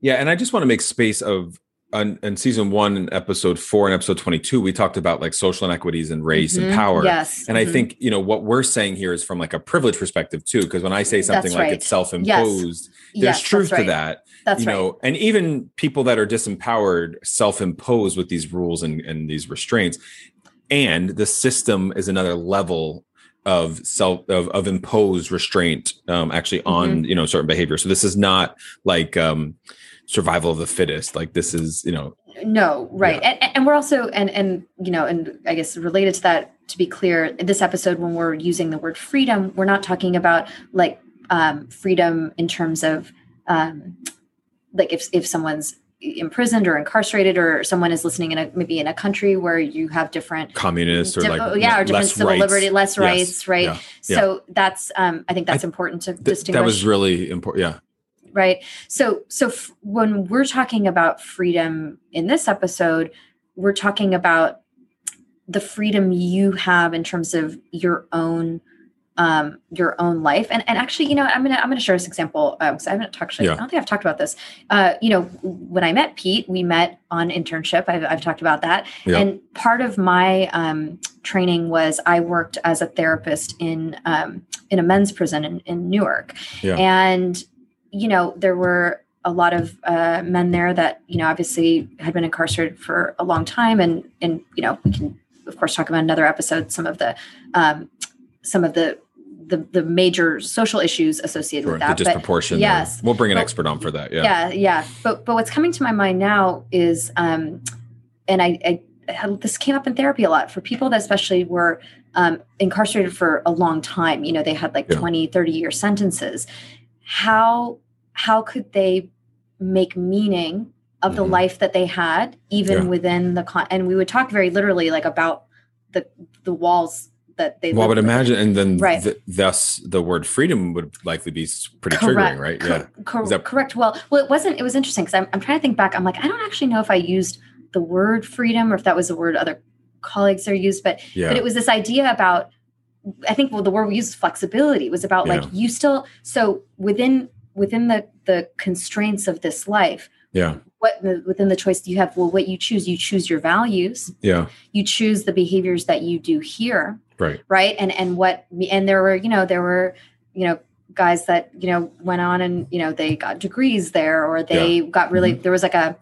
Yeah, 0.00 0.14
and 0.14 0.30
I 0.30 0.36
just 0.36 0.52
want 0.52 0.62
to 0.62 0.66
make 0.66 0.80
space 0.80 1.20
of 1.20 1.58
on, 1.92 2.18
in 2.22 2.36
season 2.36 2.70
one 2.70 2.96
and 2.96 3.12
episode 3.12 3.58
four 3.58 3.86
and 3.86 3.94
episode 3.94 4.18
22, 4.18 4.60
we 4.60 4.72
talked 4.72 4.96
about 4.96 5.20
like 5.20 5.32
social 5.32 5.66
inequities 5.68 6.10
and 6.10 6.24
race 6.24 6.56
and 6.56 6.66
Mhm. 6.66 6.74
power. 6.74 7.04
yes 7.04 7.44
And 7.48 7.56
I 7.56 7.64
Mhm. 7.64 7.72
think, 7.72 7.96
you 8.00 8.10
know, 8.10 8.18
what 8.18 8.42
we're 8.44 8.64
saying 8.64 8.96
here 8.96 9.12
is 9.12 9.22
from 9.22 9.38
like 9.38 9.52
a 9.52 9.60
privilege 9.60 9.96
perspective 9.96 10.44
too. 10.44 10.62
Because 10.62 10.82
when 10.82 10.92
I 10.92 11.04
say 11.04 11.22
something 11.22 11.44
That's 11.44 11.54
like 11.54 11.62
right. 11.64 11.72
it's 11.72 11.86
self-imposed, 11.86 12.90
there's 13.14 13.22
Yes, 13.22 13.40
truth 13.40 13.70
that's 13.70 13.82
to 13.82 13.86
that. 13.86 14.22
that's 14.44 14.60
you 14.62 14.66
right 14.66 14.72
know, 14.74 14.98
and 15.02 15.16
even 15.16 15.70
people 15.76 16.04
that 16.04 16.18
are 16.18 16.26
disempowered 16.26 17.14
self-impose 17.24 18.16
with 18.16 18.28
these 18.28 18.52
rules 18.52 18.82
and, 18.82 19.00
and 19.02 19.30
these 19.30 19.48
restraints. 19.48 19.98
And 20.70 21.10
the 21.10 21.26
system 21.26 21.92
is 21.96 22.08
another 22.08 22.34
level 22.34 23.04
of 23.44 23.86
self 23.86 24.28
of, 24.28 24.48
of 24.48 24.66
imposed 24.66 25.30
restraint 25.30 25.92
um 26.08 26.32
actually 26.32 26.62
on 26.64 26.88
Mm-hmm. 26.88 27.04
you 27.04 27.14
know 27.14 27.26
certain 27.26 27.46
behavior. 27.46 27.78
So 27.78 27.88
this 27.88 28.02
is 28.02 28.16
not 28.16 28.56
like 28.84 29.16
um 29.16 29.54
survival 30.06 30.50
of 30.50 30.58
the 30.58 30.66
fittest. 30.66 31.14
Like 31.14 31.32
this 31.34 31.52
is, 31.54 31.84
you 31.84 31.92
know, 31.92 32.16
no 32.44 32.86
right 32.92 33.22
and, 33.22 33.38
and 33.56 33.66
we're 33.66 33.72
also 33.72 34.08
and 34.08 34.28
and 34.28 34.66
you 34.78 34.90
know 34.90 35.06
and 35.06 35.38
i 35.46 35.54
guess 35.54 35.74
related 35.78 36.14
to 36.14 36.20
that 36.20 36.52
to 36.68 36.76
be 36.76 36.86
clear 36.86 37.32
this 37.38 37.62
episode 37.62 37.98
when 37.98 38.12
we're 38.12 38.34
using 38.34 38.68
the 38.68 38.76
word 38.76 38.98
freedom 38.98 39.54
we're 39.56 39.64
not 39.64 39.82
talking 39.82 40.14
about 40.14 40.46
like 40.74 41.00
um 41.30 41.66
freedom 41.68 42.34
in 42.36 42.46
terms 42.46 42.84
of 42.84 43.10
um 43.46 43.96
like 44.74 44.92
if 44.92 45.08
if 45.12 45.26
someone's 45.26 45.76
imprisoned 46.02 46.68
or 46.68 46.76
incarcerated 46.76 47.38
or 47.38 47.64
someone 47.64 47.90
is 47.90 48.04
listening 48.04 48.32
in 48.32 48.36
a 48.38 48.50
maybe 48.54 48.78
in 48.78 48.86
a 48.86 48.92
country 48.92 49.34
where 49.34 49.58
you 49.58 49.88
have 49.88 50.10
different 50.10 50.52
communist 50.52 51.16
or 51.16 51.22
like 51.22 51.58
yeah 51.58 51.80
or 51.80 51.84
different 51.84 52.06
civil 52.10 52.26
rights. 52.28 52.40
liberty 52.40 52.68
less 52.68 52.98
Yes. 52.98 52.98
rights 52.98 53.48
right 53.48 53.64
Yeah. 53.64 53.78
so 54.02 54.42
that's 54.48 54.92
um 54.96 55.24
i 55.26 55.32
think 55.32 55.46
that's 55.46 55.64
important 55.64 56.02
to 56.02 56.12
distinguish 56.12 56.52
that 56.60 56.64
was 56.64 56.84
really 56.84 57.30
important. 57.30 57.62
Yeah. 57.62 57.78
Right 58.36 58.62
so 58.86 59.22
so 59.28 59.48
f- 59.48 59.72
when 59.80 60.24
we're 60.26 60.44
talking 60.44 60.86
about 60.86 61.20
freedom 61.20 61.98
in 62.12 62.26
this 62.28 62.46
episode 62.46 63.10
we're 63.56 63.72
talking 63.72 64.14
about 64.14 64.60
the 65.48 65.60
freedom 65.60 66.12
you 66.12 66.52
have 66.52 66.92
in 66.94 67.02
terms 67.02 67.34
of 67.34 67.58
your 67.72 68.06
own 68.12 68.60
um 69.18 69.56
your 69.70 69.94
own 69.98 70.22
life 70.22 70.46
and 70.50 70.62
and 70.68 70.76
actually 70.76 71.06
you 71.08 71.14
know 71.14 71.22
i'm 71.24 71.42
gonna 71.42 71.54
i'm 71.56 71.70
gonna 71.70 71.80
share 71.80 71.94
this 71.96 72.06
example 72.06 72.58
um 72.60 72.74
'cause 72.74 72.86
i 72.86 72.90
haven't 72.90 73.12
talked 73.12 73.22
actually, 73.32 73.46
Yeah. 73.46 73.54
i 73.54 73.56
don't 73.56 73.70
think 73.70 73.80
i've 73.80 73.86
talked 73.88 74.04
about 74.04 74.18
this 74.18 74.36
uh 74.68 74.92
you 75.00 75.08
know 75.08 75.22
when 75.42 75.82
i 75.84 75.92
met 75.92 76.16
pete 76.16 76.46
we 76.50 76.62
met 76.62 77.00
on 77.10 77.30
internship 77.30 77.84
i've, 77.88 78.04
I've 78.04 78.20
talked 78.20 78.42
about 78.42 78.60
that 78.60 78.86
Yeah. 79.06 79.18
and 79.20 79.40
part 79.54 79.80
of 79.80 79.96
my 79.96 80.48
um 80.52 81.00
training 81.22 81.70
was 81.70 81.98
i 82.04 82.20
worked 82.20 82.58
as 82.64 82.82
a 82.82 82.86
therapist 82.86 83.54
in 83.58 83.96
um 84.04 84.44
in 84.68 84.78
a 84.78 84.82
men's 84.82 85.12
prison 85.12 85.44
in, 85.46 85.60
in 85.60 85.88
newark 85.88 86.34
Yeah. 86.60 86.76
and 86.76 87.42
you 88.00 88.08
know 88.08 88.34
there 88.36 88.56
were 88.56 89.02
a 89.24 89.32
lot 89.32 89.52
of 89.52 89.76
uh, 89.84 90.22
men 90.24 90.50
there 90.52 90.72
that 90.74 91.00
you 91.08 91.18
know 91.18 91.26
obviously 91.26 91.88
had 91.98 92.12
been 92.14 92.24
incarcerated 92.24 92.78
for 92.78 93.14
a 93.18 93.24
long 93.24 93.44
time 93.44 93.80
and 93.80 93.94
and 94.22 94.40
you 94.56 94.62
know 94.62 94.78
we 94.84 94.90
can 94.92 95.18
of 95.46 95.56
course 95.56 95.74
talk 95.74 95.88
about 95.88 96.02
another 96.02 96.26
episode 96.26 96.70
some 96.70 96.86
of 96.86 96.98
the 96.98 97.14
um, 97.54 97.88
some 98.42 98.62
of 98.64 98.74
the 98.74 98.98
the, 99.48 99.58
the 99.70 99.82
major 99.84 100.40
social 100.40 100.80
issues 100.80 101.20
associated 101.20 101.66
Sure. 101.66 101.72
with 101.74 101.80
The 101.80 101.86
that 101.86 101.98
but 101.98 102.04
disproportion. 102.04 102.58
there. 102.58 102.68
yes. 102.68 103.00
We'll 103.04 103.14
bring 103.14 103.30
an 103.30 103.36
But- 103.36 103.42
expert 103.42 103.66
on 103.68 103.78
for 103.78 103.92
that. 103.92 104.12
Yeah. 104.12 104.22
yeah 104.24 104.48
yeah 104.50 104.84
but 105.04 105.24
but 105.24 105.34
what's 105.34 105.50
coming 105.50 105.70
to 105.72 105.82
my 105.84 105.92
mind 105.92 106.18
now 106.18 106.64
is 106.72 107.12
um 107.16 107.62
and 108.28 108.42
i, 108.42 108.58
I 108.64 109.12
had- 109.12 109.40
this 109.40 109.56
came 109.56 109.74
up 109.76 109.86
in 109.86 109.94
therapy 109.94 110.24
a 110.24 110.30
lot 110.30 110.50
for 110.50 110.60
people 110.60 110.90
that 110.90 111.00
especially 111.00 111.44
were 111.44 111.80
um, 112.16 112.40
incarcerated 112.58 113.16
for 113.16 113.42
a 113.46 113.52
long 113.52 113.80
time 113.82 114.24
you 114.24 114.32
know 114.32 114.42
they 114.42 114.54
had 114.54 114.74
like 114.74 114.86
Yeah. 114.90 114.98
20 114.98 115.26
30 115.28 115.52
year 115.52 115.70
sentences 115.70 116.46
how 117.04 117.78
how 118.16 118.40
could 118.42 118.72
they 118.72 119.10
make 119.60 119.96
meaning 119.96 120.72
of 121.02 121.16
the 121.16 121.24
Mhm. 121.24 121.30
life 121.30 121.58
that 121.58 121.72
they 121.74 121.84
had 121.86 122.36
even 122.50 122.78
Yeah. 122.84 122.88
within 122.88 123.34
the 123.34 123.42
con 123.42 123.66
and 123.70 123.86
we 123.86 123.94
would 123.94 124.08
talk 124.08 124.30
very 124.30 124.48
literally 124.50 124.90
like 124.90 125.04
about 125.04 125.44
the 125.92 126.06
the 126.44 126.52
walls 126.54 127.10
that 127.36 127.60
they 127.60 127.74
Well, 127.74 127.82
I 127.82 127.86
would 127.88 127.98
within. 127.98 128.10
imagine, 128.10 128.36
and 128.36 128.56
then 128.56 128.78
Right. 128.78 129.02
th- 129.02 129.18
thus 129.28 129.76
the 129.84 130.00
word 130.00 130.26
freedom 130.26 130.72
would 130.72 130.94
likely 131.04 131.30
be 131.32 131.46
pretty 131.82 131.98
Correct. 131.98 132.38
triggering, 132.38 132.38
right? 132.40 132.58
Cor- 132.60 132.70
yeah. 132.70 132.86
cor- 133.04 133.26
that- 133.28 133.44
correct. 133.44 133.76
Well, 133.76 133.94
well, 134.08 134.24
it 134.24 134.30
wasn't. 134.30 134.58
It 134.58 134.62
was 134.62 134.74
interesting 134.74 135.04
because 135.04 135.18
I'm, 135.20 135.28
I'm 135.34 135.40
trying 135.40 135.58
to 135.58 135.62
think 135.62 135.76
back. 135.76 135.94
I'm 135.94 136.02
like, 136.04 136.16
I 136.24 136.28
don't 136.28 136.40
actually 136.46 136.68
know 136.68 136.80
if 136.80 136.90
I 136.90 136.94
used 136.94 137.38
the 137.72 137.80
word 137.82 138.24
freedom 138.24 138.72
or 138.72 138.76
if 138.76 138.84
that 138.84 138.96
was 138.96 139.10
a 139.10 139.16
word 139.16 139.36
other 139.36 139.60
colleagues 140.00 140.48
are 140.48 140.54
used, 140.54 140.82
but 140.82 140.98
Yeah. 141.14 141.28
but 141.28 141.36
it 141.36 141.44
was 141.44 141.52
this 141.52 141.68
idea 141.68 142.10
about. 142.10 142.48
I 143.28 143.34
think 143.34 143.52
well, 143.52 143.62
the 143.62 143.70
word 143.70 143.86
we 143.86 143.94
used 143.96 144.14
flexibility 144.16 144.88
was 144.90 145.04
about 145.04 145.28
like 145.28 145.44
you 145.52 145.68
still 145.68 146.06
so 146.22 146.62
within 146.78 147.28
within 147.56 147.88
the 147.88 148.06
the 148.26 148.48
constraints 148.58 149.26
of 149.28 149.40
this 149.40 149.66
life. 149.66 150.08
yeah. 150.32 150.56
What 150.78 151.02
within 151.26 151.48
the 151.48 151.56
choice 151.56 151.86
you 151.88 151.96
have? 151.96 152.14
Well, 152.16 152.30
what 152.30 152.46
you 152.48 152.58
choose, 152.58 152.86
you 152.86 152.96
choose 152.98 153.28
your 153.30 153.40
values. 153.40 154.12
Yeah. 154.20 154.46
You 154.72 154.84
choose 154.84 155.24
the 155.24 155.32
behaviors 155.32 155.86
that 155.86 156.02
you 156.02 156.18
do 156.20 156.38
here 156.40 157.00
Right. 157.18 157.40
right 157.48 157.74
and 157.78 157.90
and 157.92 158.18
what 158.18 158.44
and 158.70 158.86
there 158.86 159.02
were 159.02 159.14
you 159.16 159.30
know 159.30 159.46
there 159.46 159.62
were 159.62 159.94
you 160.34 160.46
know 160.46 160.58
guys 160.92 161.24
that 161.26 161.50
you 161.58 161.68
know 161.70 161.90
went 162.02 162.20
on 162.20 162.42
and 162.42 162.66
you 162.70 162.78
know 162.78 162.92
they 162.92 163.16
got 163.16 163.38
degrees 163.38 163.92
there 163.92 164.26
or 164.26 164.42
they 164.42 164.80
got 164.82 165.10
really 165.10 165.32
Mm-hmm. 165.32 165.42
there 165.42 165.52
was 165.52 165.62
like 165.62 165.74
a 165.74 165.96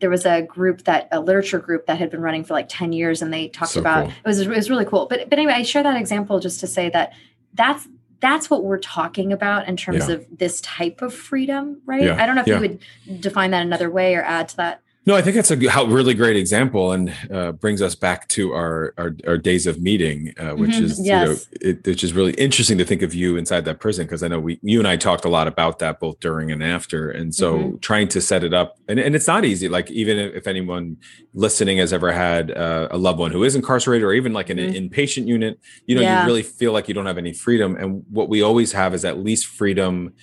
there 0.00 0.10
was 0.10 0.26
a 0.26 0.42
group 0.42 0.84
that 0.84 1.08
a 1.12 1.18
literature 1.20 1.58
group 1.58 1.86
that 1.86 1.96
had 1.98 2.10
been 2.10 2.20
running 2.20 2.44
for 2.44 2.52
like 2.54 2.66
10 2.68 2.92
years 2.92 3.22
and 3.22 3.32
they 3.32 3.48
talked 3.48 3.72
So 3.72 3.80
about 3.80 4.04
cool. 4.04 4.12
it 4.24 4.28
was 4.28 4.40
it 4.40 4.48
was 4.48 4.68
really 4.68 4.84
cool 4.84 5.06
but 5.08 5.30
but 5.30 5.38
anyway 5.38 5.54
i 5.54 5.62
share 5.62 5.82
that 5.82 5.96
example 5.96 6.40
just 6.40 6.60
to 6.60 6.66
say 6.66 6.90
that 6.90 7.14
that's 7.54 7.88
that's 8.20 8.50
what 8.50 8.64
we're 8.64 8.78
talking 8.78 9.32
about 9.32 9.66
in 9.66 9.76
terms 9.76 10.08
Yeah. 10.08 10.14
of 10.16 10.26
this 10.38 10.60
type 10.60 11.02
of 11.02 11.12
freedom 11.14 11.80
right? 11.86 12.02
Yeah, 12.02 12.22
i 12.22 12.26
don't 12.26 12.34
know 12.36 12.42
if 12.42 12.46
you 12.46 12.58
would 12.58 12.78
define 13.20 13.50
that 13.52 13.62
another 13.62 13.90
way 13.90 14.14
or 14.14 14.22
add 14.22 14.48
to 14.50 14.56
that 14.58 14.82
No, 15.10 15.16
I 15.16 15.22
think 15.22 15.34
that's 15.34 15.50
a 15.50 15.68
how, 15.68 15.86
really 15.86 16.14
great 16.14 16.36
example, 16.36 16.92
and 16.92 17.12
uh, 17.32 17.50
brings 17.50 17.82
us 17.82 17.96
back 17.96 18.28
to 18.28 18.52
our 18.52 18.94
our, 18.96 19.16
our 19.26 19.38
days 19.38 19.66
of 19.66 19.82
meeting, 19.82 20.32
uh, 20.38 20.52
which 20.52 20.70
Mhm, 20.76 20.82
is 20.84 20.98
you 21.00 21.10
know, 21.12 21.36
it, 21.60 21.84
which 21.84 22.04
is 22.04 22.12
really 22.12 22.32
interesting 22.34 22.78
to 22.78 22.84
think 22.84 23.02
of 23.02 23.12
you 23.12 23.36
inside 23.36 23.64
that 23.64 23.80
prison 23.80 24.06
because 24.06 24.22
I 24.22 24.28
know 24.28 24.38
we 24.38 24.60
you 24.62 24.78
and 24.78 24.86
I 24.86 24.96
talked 24.96 25.24
a 25.24 25.28
lot 25.28 25.48
about 25.48 25.80
that 25.80 25.98
both 25.98 26.20
during 26.20 26.52
and 26.52 26.62
after, 26.62 27.10
and 27.10 27.34
so 27.34 27.56
Mm-hmm. 27.56 27.76
trying 27.78 28.06
to 28.06 28.20
set 28.20 28.44
it 28.44 28.54
up, 28.54 28.76
and, 28.86 29.00
and 29.00 29.16
it's 29.16 29.26
not 29.26 29.44
easy. 29.44 29.68
Like 29.68 29.90
even 29.90 30.16
if, 30.16 30.46
anyone 30.46 30.96
listening 31.34 31.78
has 31.78 31.92
ever 31.92 32.12
had 32.12 32.52
uh, 32.52 32.86
a 32.92 32.96
loved 32.96 33.18
one 33.18 33.32
who 33.32 33.42
is 33.42 33.56
incarcerated 33.56 34.04
or 34.04 34.12
even 34.12 34.32
like 34.32 34.48
in 34.48 34.58
Mhm. 34.58 34.76
an 34.76 34.90
inpatient 34.90 35.26
unit, 35.26 35.58
you 35.88 35.96
know, 35.96 36.02
Yeah. 36.02 36.20
you 36.20 36.26
really 36.26 36.44
feel 36.44 36.72
like 36.72 36.86
you 36.86 36.94
don't 36.94 37.06
have 37.06 37.18
any 37.18 37.32
freedom, 37.32 37.74
and 37.74 38.04
what 38.08 38.28
we 38.28 38.42
always 38.42 38.70
have 38.70 38.94
is 38.94 39.04
at 39.04 39.18
least 39.18 39.46
freedom 39.46 40.14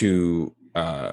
to. 0.00 0.54
Uh, 0.74 1.12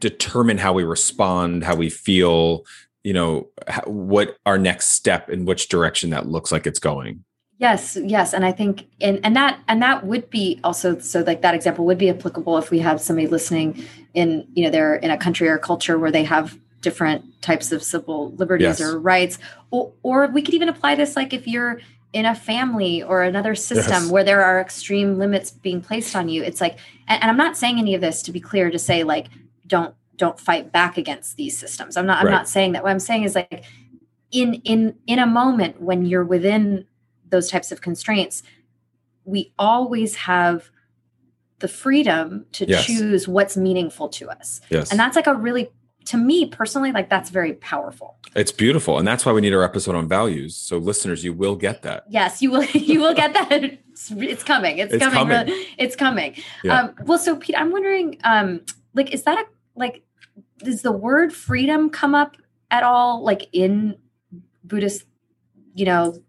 determine 0.00 0.58
how 0.58 0.72
we 0.72 0.84
respond, 0.84 1.64
how 1.64 1.74
we 1.74 1.90
feel, 1.90 2.64
you 3.04 3.12
know, 3.12 3.48
what 3.86 4.36
our 4.46 4.58
next 4.58 4.88
step 4.88 5.28
in 5.30 5.44
which 5.44 5.68
direction 5.68 6.10
that 6.10 6.26
looks 6.26 6.52
like 6.52 6.66
it's 6.66 6.78
going. 6.78 7.24
Yes, 7.60 7.98
yes, 8.00 8.32
and 8.34 8.44
I 8.46 8.52
think 8.52 8.86
and 9.00 9.18
and 9.24 9.34
that 9.34 9.58
and 9.66 9.82
that 9.82 10.06
would 10.06 10.30
be 10.30 10.60
also 10.62 10.98
so 11.00 11.22
like 11.22 11.42
that 11.42 11.54
example 11.56 11.84
would 11.86 11.98
be 11.98 12.08
applicable 12.08 12.56
if 12.56 12.70
we 12.70 12.78
have 12.78 13.00
somebody 13.00 13.26
listening 13.26 13.84
in 14.14 14.46
you 14.54 14.62
know 14.64 14.70
they're 14.70 14.94
in 14.94 15.10
a 15.10 15.18
country 15.18 15.48
or 15.48 15.58
culture 15.58 15.98
where 15.98 16.12
they 16.12 16.22
have 16.22 16.56
different 16.82 17.24
types 17.42 17.72
of 17.72 17.82
civil 17.82 18.30
liberties 18.36 18.78
Yes. 18.78 18.80
or 18.80 19.00
rights 19.00 19.38
or 19.72 19.92
or 20.04 20.28
we 20.28 20.40
could 20.40 20.54
even 20.54 20.68
apply 20.68 20.94
this 20.94 21.16
like 21.16 21.32
if 21.32 21.48
you're 21.48 21.80
in 22.12 22.24
a 22.24 22.34
family 22.36 23.02
or 23.02 23.22
another 23.24 23.56
system 23.56 24.04
Yes. 24.04 24.10
where 24.10 24.22
there 24.22 24.44
are 24.44 24.60
extreme 24.60 25.18
limits 25.18 25.50
being 25.50 25.80
placed 25.80 26.14
on 26.14 26.28
you 26.28 26.44
it's 26.44 26.60
like 26.60 26.78
and, 27.08 27.20
and 27.20 27.28
i'm 27.30 27.36
not 27.36 27.56
saying 27.56 27.80
any 27.80 27.96
of 27.96 28.00
this 28.00 28.22
to 28.22 28.30
be 28.30 28.38
clear 28.38 28.70
to 28.70 28.78
say 28.78 29.02
like 29.02 29.26
don't 29.68 29.94
don't 30.16 30.40
fight 30.40 30.72
back 30.72 30.98
against 30.98 31.36
these 31.36 31.56
systems 31.56 31.96
i'm 31.96 32.06
not 32.06 32.18
i'm 32.18 32.26
Right. 32.26 32.32
not 32.32 32.48
saying 32.48 32.72
that 32.72 32.82
what 32.82 32.90
i'm 32.90 32.98
saying 33.00 33.22
is 33.22 33.34
like 33.36 33.64
in 34.32 34.54
in 34.64 34.96
in 35.06 35.18
a 35.20 35.26
moment 35.26 35.80
when 35.80 36.04
you're 36.04 36.24
within 36.24 36.84
those 37.28 37.48
types 37.50 37.70
of 37.70 37.80
constraints 37.80 38.42
we 39.24 39.52
always 39.58 40.16
have 40.16 40.70
the 41.60 41.68
freedom 41.68 42.46
to 42.52 42.66
Yes. 42.66 42.86
choose 42.86 43.28
what's 43.28 43.56
meaningful 43.56 44.08
to 44.08 44.28
us 44.30 44.60
Yes. 44.70 44.90
and 44.90 44.98
that's 44.98 45.14
like 45.16 45.26
a 45.28 45.34
really 45.34 45.70
to 46.06 46.16
me 46.16 46.46
personally, 46.46 46.90
like 46.90 47.10
that's 47.10 47.28
very 47.28 47.52
powerful. 47.52 48.16
It's 48.34 48.50
beautiful. 48.50 48.96
And 48.98 49.06
that's 49.06 49.26
why 49.26 49.32
we 49.32 49.42
need 49.42 49.52
our 49.52 49.62
episode 49.62 49.94
on 49.94 50.08
values. 50.08 50.56
So 50.56 50.78
listeners, 50.78 51.22
you 51.22 51.34
will 51.34 51.54
get 51.54 51.82
that. 51.82 52.04
Yes, 52.08 52.40
you 52.40 52.50
will. 52.50 52.62
You 52.72 53.00
will 53.00 53.12
get 53.12 53.34
that. 53.34 53.52
It's, 53.62 54.10
it's 54.12 54.42
coming. 54.42 54.78
It's, 54.78 54.94
It's 54.94 55.04
coming. 55.04 55.28
coming. 55.36 55.64
It's 55.76 55.94
coming. 55.96 56.34
Yeah. 56.64 56.80
Um, 56.80 56.94
well, 57.04 57.18
so 57.18 57.36
Pete, 57.36 57.56
I'm 57.58 57.70
wondering, 57.70 58.16
um, 58.24 58.62
like, 58.94 59.12
is 59.12 59.24
that 59.24 59.36
a 59.38 59.44
like, 59.78 60.02
does 60.58 60.82
the 60.82 60.92
word 60.92 61.32
freedom 61.32 61.88
come 61.90 62.14
up 62.14 62.36
at 62.70 62.82
all, 62.82 63.22
like 63.22 63.48
in 63.52 63.96
Buddhist, 64.64 65.04
you 65.74 65.84
know, 65.86 66.20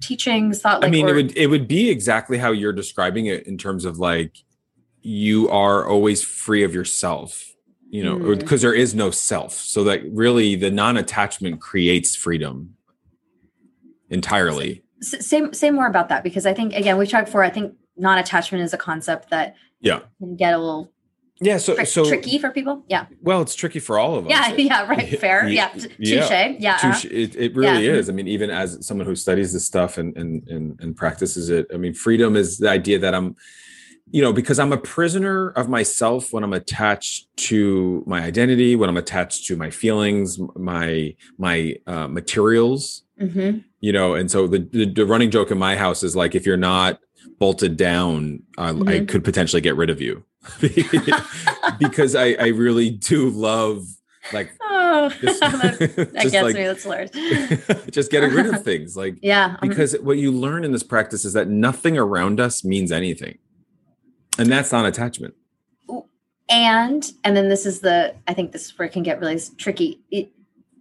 teachings? 0.00 0.60
Thought 0.60 0.82
like, 0.82 0.88
I 0.88 0.90
mean, 0.90 1.06
or- 1.06 1.10
it 1.10 1.14
would 1.14 1.36
it 1.36 1.46
would 1.48 1.66
be 1.68 1.90
exactly 1.90 2.38
how 2.38 2.52
you're 2.52 2.72
describing 2.72 3.26
it 3.26 3.46
in 3.46 3.56
terms 3.58 3.84
of 3.84 3.98
like 3.98 4.36
you 5.02 5.48
are 5.48 5.86
always 5.86 6.22
free 6.22 6.62
of 6.62 6.74
yourself, 6.74 7.42
you 7.88 8.04
know, 8.04 8.16
Mm. 8.18 8.38
because 8.38 8.60
there 8.60 8.74
is 8.74 8.94
no 8.94 9.10
self. 9.10 9.54
So 9.54 9.82
that 9.84 10.02
really 10.12 10.56
the 10.56 10.70
non-attachment 10.70 11.60
creates 11.60 12.14
freedom 12.14 12.76
entirely. 14.10 14.82
Say 15.00 15.50
say 15.52 15.70
more 15.70 15.86
about 15.86 16.08
that 16.10 16.22
because 16.22 16.44
I 16.44 16.52
think 16.52 16.74
again 16.74 16.98
we've 16.98 17.08
talked 17.08 17.26
before. 17.26 17.42
I 17.42 17.50
think 17.50 17.74
non-attachment 17.96 18.62
is 18.62 18.74
a 18.74 18.78
concept 18.78 19.30
that 19.30 19.54
Yeah. 19.80 20.00
can 20.18 20.36
get 20.36 20.52
a 20.52 20.58
little 20.58 20.92
Yeah. 21.40 21.56
So 21.58 21.74
tri- 21.74 21.84
so 21.84 22.04
tricky 22.04 22.38
for 22.38 22.50
people. 22.50 22.84
Yeah, 22.88 23.06
well, 23.22 23.40
it's 23.42 23.54
tricky 23.54 23.78
for 23.80 23.98
all 23.98 24.16
of 24.16 24.26
us. 24.26 24.30
yeah, 24.30 24.54
yeah. 24.56 24.86
Right, 24.86 25.18
fair. 25.24 25.48
Yeah, 25.48 25.68
T- 25.68 25.88
yeah. 25.98 26.54
Yeah. 26.58 26.76
Touche. 26.76 27.06
It, 27.06 27.34
it 27.36 27.54
really 27.56 27.86
Yeah. 27.86 27.92
is. 27.94 28.08
I 28.10 28.12
mean, 28.12 28.28
even 28.28 28.50
as 28.50 28.84
someone 28.86 29.06
who 29.06 29.16
studies 29.16 29.52
this 29.52 29.64
stuff 29.64 29.98
and, 29.98 30.16
and 30.16 30.46
and 30.48 30.78
and 30.80 30.96
practices 30.96 31.48
it, 31.50 31.66
I 31.72 31.76
mean, 31.78 31.94
freedom 31.94 32.36
is 32.36 32.58
the 32.58 32.68
idea 32.68 32.98
that 32.98 33.14
I'm, 33.14 33.36
you 34.10 34.20
know, 34.22 34.32
because 34.32 34.58
I'm 34.58 34.72
a 34.72 34.76
prisoner 34.76 35.50
of 35.50 35.68
myself 35.68 36.32
when 36.32 36.44
I'm 36.44 36.52
attached 36.52 37.28
to 37.48 38.02
my 38.06 38.22
identity, 38.22 38.76
when 38.76 38.90
I'm 38.90 38.96
attached 38.98 39.46
to 39.46 39.56
my 39.56 39.70
feelings, 39.70 40.38
my 40.56 41.14
my 41.38 41.76
uh, 41.86 42.06
materials, 42.08 43.04
Mhm. 43.20 43.64
you 43.80 43.92
know, 43.92 44.14
and 44.14 44.30
so 44.30 44.46
the, 44.46 44.58
the 44.58 44.84
the 44.92 45.06
running 45.06 45.30
joke 45.30 45.50
in 45.50 45.58
my 45.58 45.74
house 45.76 46.02
is 46.02 46.14
like, 46.14 46.34
if 46.34 46.44
you're 46.44 46.56
not 46.58 47.00
bolted 47.38 47.76
down, 47.78 48.42
uh, 48.58 48.74
I 48.86 49.00
Mhm. 49.00 49.08
could 49.08 49.24
potentially 49.24 49.62
get 49.62 49.76
rid 49.76 49.88
of 49.90 50.00
you, 50.00 50.24
because 51.78 52.14
I 52.14 52.32
I 52.32 52.48
really 52.48 52.90
do 52.90 53.30
love 53.30 53.86
like 54.32 54.50
Oh, 54.62 55.08
just, 55.20 55.40
that, 55.40 55.78
that 55.78 56.12
gets 56.14 56.34
like- 56.34 56.54
me. 56.54 56.64
That's 56.64 56.82
hilarious. 56.82 57.90
just 57.90 58.10
getting 58.10 58.30
rid 58.32 58.46
of 58.46 58.64
things 58.64 58.96
like 58.96 59.18
Yeah, 59.22 59.56
um, 59.60 59.68
because 59.68 59.94
what 60.00 60.18
you 60.18 60.32
learn 60.32 60.64
in 60.64 60.72
this 60.72 60.82
practice 60.82 61.24
is 61.24 61.32
that 61.34 61.48
nothing 61.48 61.96
around 61.96 62.40
us 62.40 62.64
means 62.64 62.90
anything 62.90 63.38
and 64.38 64.50
that's 64.50 64.72
not 64.72 64.86
attachment 64.86 65.34
and 66.50 67.12
and 67.24 67.36
then 67.36 67.48
this 67.48 67.64
is 67.64 67.80
the 67.80 68.14
I 68.28 68.34
think 68.34 68.52
this 68.52 68.66
is 68.66 68.78
where 68.78 68.86
it 68.86 68.92
can 68.92 69.02
get 69.02 69.20
really 69.20 69.40
tricky. 69.56 70.00
It, 70.10 70.30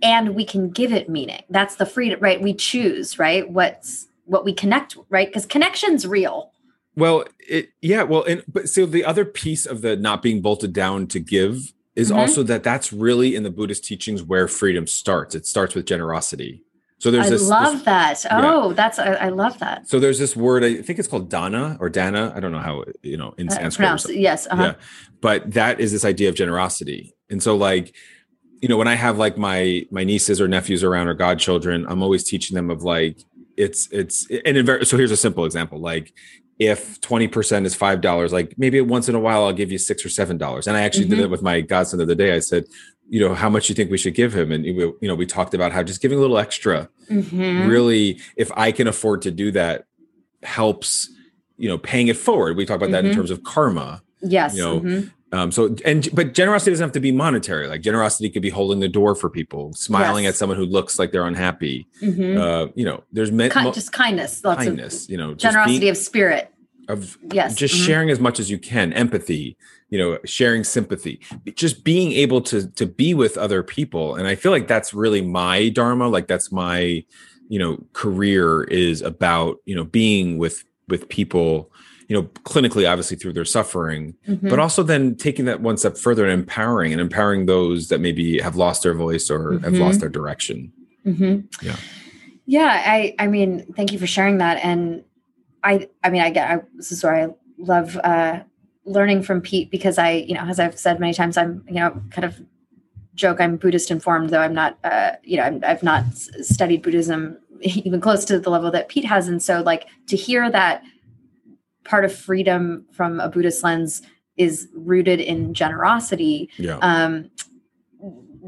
and 0.01 0.33
we 0.33 0.45
can 0.45 0.69
give 0.69 0.91
it 0.93 1.09
meaning. 1.09 1.43
That's 1.49 1.75
the 1.75 1.85
freedom, 1.85 2.19
right? 2.21 2.41
We 2.41 2.53
choose, 2.53 3.19
right? 3.19 3.49
What's 3.49 4.07
what 4.25 4.45
we 4.45 4.53
connect, 4.53 4.97
right? 5.09 5.27
Because 5.27 5.45
connection's 5.45 6.07
real. 6.07 6.51
Well 6.99 7.23
it 7.47 7.69
yeah 7.81 8.03
well 8.03 8.23
and 8.23 8.43
but 8.47 8.69
so 8.69 8.85
the 8.85 9.03
other 9.05 9.25
piece 9.25 9.65
of 9.65 9.81
the 9.81 9.95
not 9.95 10.21
being 10.21 10.41
bolted 10.41 10.73
down 10.73 11.07
to 11.07 11.19
give 11.19 11.73
is 11.95 12.11
Mhm. 12.11 12.17
also 12.17 12.43
that 12.43 12.63
that's 12.63 12.93
really 12.93 13.35
in 13.35 13.43
the 13.43 13.49
buddhist 13.49 13.83
teachings 13.83 14.21
where 14.23 14.47
freedom 14.47 14.85
starts 14.87 15.35
it 15.35 15.45
starts 15.45 15.73
with 15.75 15.85
generosity 15.85 16.63
so 17.01 17.09
there's 17.11 17.27
I 17.27 17.29
this, 17.29 17.47
love 17.47 17.73
this 17.73 17.83
that. 18.23 18.25
Oh, 18.31 18.73
that's 18.73 18.99
I, 18.99 19.13
I 19.13 19.29
love 19.29 19.57
that. 19.59 19.87
so 19.87 19.99
there's 19.99 20.19
this 20.19 20.35
word 20.35 20.63
i 20.63 20.81
think 20.81 20.99
it's 20.99 21.07
called 21.07 21.29
dana 21.29 21.77
or 21.79 21.89
dana 21.89 22.33
i 22.35 22.39
don't 22.39 22.51
know 22.51 22.59
how 22.69 22.83
you 23.01 23.17
know 23.17 23.33
in 23.37 23.47
Uh, 23.49 23.51
sanskrit 23.71 24.15
yes. 24.17 24.47
Uh-huh. 24.51 24.63
yeah 24.63 24.73
but 25.21 25.51
that 25.53 25.79
is 25.79 25.91
this 25.91 26.05
idea 26.05 26.29
of 26.29 26.35
generosity 26.35 27.13
and 27.29 27.41
so 27.41 27.55
like 27.55 27.95
you 28.61 28.67
know 28.69 28.77
when 28.77 28.87
i 28.87 28.95
have 28.95 29.17
like 29.17 29.37
my 29.37 29.85
my 29.91 30.03
nieces 30.03 30.39
or 30.41 30.47
nephews 30.47 30.83
around 30.83 31.07
or 31.07 31.13
godchildren 31.13 31.85
i'm 31.89 32.01
always 32.03 32.23
teaching 32.23 32.55
them 32.55 32.69
of 32.69 32.83
like 32.83 33.17
it's 33.57 33.87
it's 33.91 34.27
and 34.45 34.55
in 34.57 34.65
so 34.85 34.95
here's 34.97 35.11
a 35.11 35.17
simple 35.17 35.43
example 35.45 35.79
like 35.79 36.13
if 36.59 36.99
20% 37.01 37.65
is 37.65 37.73
five 37.73 38.01
dollars 38.01 38.33
like 38.33 38.53
maybe 38.57 38.81
once 38.81 39.07
in 39.09 39.15
a 39.15 39.19
while 39.19 39.43
i'll 39.45 39.53
give 39.53 39.71
you 39.71 39.77
six 39.77 40.05
or 40.05 40.09
seven 40.09 40.37
dollars 40.37 40.67
and 40.67 40.75
i 40.75 40.81
actually 40.81 41.05
did 41.05 41.17
Mhm. 41.19 41.23
it 41.23 41.29
with 41.29 41.41
my 41.41 41.61
godson 41.61 41.97
the 41.97 42.03
other 42.03 42.15
day 42.15 42.35
i 42.35 42.39
said 42.39 42.65
you 43.07 43.19
know 43.21 43.33
how 43.33 43.49
much 43.49 43.69
you 43.69 43.75
think 43.75 43.89
we 43.89 43.97
should 43.97 44.13
give 44.13 44.35
him 44.35 44.51
and 44.51 44.65
you 44.65 44.95
know 45.01 45.15
we 45.15 45.25
talked 45.25 45.53
about 45.53 45.71
how 45.71 45.81
just 45.81 46.01
giving 46.01 46.17
a 46.17 46.21
little 46.21 46.37
extra 46.37 46.89
Mhm. 47.09 47.67
really 47.67 48.19
if 48.35 48.51
i 48.57 48.71
can 48.73 48.87
afford 48.87 49.21
to 49.23 49.31
do 49.31 49.51
that 49.51 49.85
helps 50.43 51.09
you 51.57 51.67
know 51.69 51.77
paying 51.77 52.07
it 52.09 52.17
forward 52.17 52.57
we 52.57 52.65
talk 52.65 52.75
about 52.77 52.91
that 52.91 53.05
in 53.05 53.11
Mhm. 53.11 53.15
terms 53.15 53.31
of 53.31 53.43
karma 53.43 54.01
Yes. 54.21 54.53
you 54.55 54.61
know, 54.61 54.81
mhm. 54.81 55.11
Um, 55.31 55.51
so 55.51 55.75
and 55.85 56.07
but 56.13 56.33
generosity 56.33 56.71
doesn't 56.71 56.83
have 56.83 56.91
to 56.93 56.99
be 56.99 57.11
monetary. 57.11 57.67
Like 57.67 57.81
generosity 57.81 58.29
could 58.29 58.41
be 58.41 58.49
holding 58.49 58.79
the 58.79 58.87
door 58.89 59.15
for 59.15 59.29
people, 59.29 59.73
smiling 59.73 60.23
Yes. 60.25 60.33
at 60.33 60.37
someone 60.37 60.57
who 60.57 60.65
looks 60.65 60.97
like 60.99 61.11
they're 61.11 61.25
unhappy. 61.27 61.87
Mhm. 62.01 62.37
Uh, 62.37 62.71
you 62.75 62.85
know, 62.85 63.03
there's 63.11 63.31
me- 63.31 63.49
Ki- 63.49 63.71
just 63.71 63.91
kindness. 63.91 64.43
Lots 64.43 64.63
kindness. 64.63 65.07
You 65.09 65.17
know, 65.17 65.31
of 65.31 65.37
just 65.37 65.43
generosity 65.53 65.79
being- 65.79 65.91
of 65.91 65.97
spirit. 65.97 66.49
of 66.87 67.17
Yes. 67.31 67.53
just 67.55 67.75
mhm. 67.75 67.85
sharing 67.85 68.09
as 68.09 68.19
much 68.19 68.39
as 68.39 68.49
you 68.49 68.57
can, 68.57 68.91
empathy. 68.93 69.55
You 69.91 69.97
know, 69.99 70.17
sharing 70.25 70.63
sympathy, 70.63 71.19
just 71.55 71.83
being 71.83 72.11
able 72.11 72.41
to 72.41 72.67
to 72.71 72.85
be 72.85 73.13
with 73.15 73.37
other 73.37 73.61
people, 73.63 74.15
and 74.15 74.27
I 74.27 74.35
feel 74.35 74.51
like 74.51 74.67
that's 74.67 74.93
really 74.93 75.21
my 75.21 75.69
dharma. 75.69 76.07
Like 76.07 76.27
that's 76.27 76.51
my, 76.51 77.03
you 77.47 77.57
know, 77.59 77.77
career 77.93 78.63
is 78.65 79.01
about 79.01 79.57
you 79.65 79.75
know 79.75 79.83
being 79.83 80.37
with 80.39 80.63
with 80.87 81.09
people. 81.09 81.71
You 82.09 82.15
know, 82.17 82.23
clinically, 82.43 82.89
obviously 82.89 83.15
through 83.17 83.33
their 83.33 83.45
suffering, 83.45 84.15
Mhm. 84.27 84.49
but 84.49 84.57
also 84.59 84.81
then 84.81 85.15
taking 85.15 85.45
that 85.45 85.61
one 85.61 85.77
step 85.77 85.95
further 85.95 86.23
and 86.25 86.33
empowering 86.33 86.91
and 86.91 86.99
empowering 86.99 87.45
those 87.45 87.87
that 87.89 88.01
maybe 88.01 88.39
have 88.39 88.55
lost 88.55 88.81
their 88.81 88.95
voice 88.95 89.29
or 89.29 89.59
have 89.59 89.73
Mhm. 89.73 89.79
lost 89.79 89.99
their 89.99 90.09
direction. 90.09 90.73
hmm 91.05 91.37
Yeah. 91.61 91.75
Yeah. 92.47 92.83
I, 92.85 93.13
I 93.19 93.27
mean, 93.27 93.65
thank 93.75 93.93
you 93.93 93.99
for 93.99 94.07
sharing 94.07 94.39
that. 94.39 94.57
And 94.63 95.03
I, 95.63 95.87
I 96.03 96.09
mean, 96.09 96.21
I 96.21 96.29
get, 96.31 96.49
I, 96.49 96.61
this 96.75 96.91
is 96.91 97.03
where 97.03 97.15
I 97.15 97.27
love, 97.59 97.95
uh, 98.03 98.39
learning 98.85 99.21
from 99.21 99.39
Pete 99.39 99.69
because 99.69 99.99
I, 99.99 100.11
you 100.11 100.33
know, 100.33 100.41
as 100.41 100.59
I've 100.59 100.79
said 100.79 100.99
many 100.99 101.13
times, 101.13 101.37
I'm, 101.37 101.63
you 101.67 101.75
know, 101.75 102.01
kind 102.09 102.25
of 102.25 102.41
joke 103.13 103.39
I'm 103.39 103.57
Buddhist 103.57 103.91
informed, 103.91 104.31
though 104.31 104.39
I'm 104.41 104.53
not, 104.55 104.79
uh, 104.83 105.11
you 105.23 105.37
know, 105.37 105.43
I'm, 105.43 105.63
I've 105.63 105.83
not 105.83 106.05
studied 106.15 106.81
Buddhism 106.81 107.37
even 107.61 108.01
close 108.01 108.25
to 108.25 108.39
the 108.39 108.49
level 108.49 108.71
that 108.71 108.89
Pete 108.89 109.05
has. 109.05 109.27
And 109.27 109.43
so 109.43 109.61
like 109.61 109.85
to 110.07 110.15
hear 110.15 110.49
that 110.49 110.81
part 111.89 112.05
of 112.05 112.13
freedom 112.15 112.85
from 112.91 113.19
a 113.19 113.27
Buddhist 113.27 113.63
lens 113.63 114.03
is 114.37 114.69
rooted 114.75 115.19
in 115.19 115.53
generosity 115.55 116.47
Yeah. 116.57 116.77
um, 116.81 117.31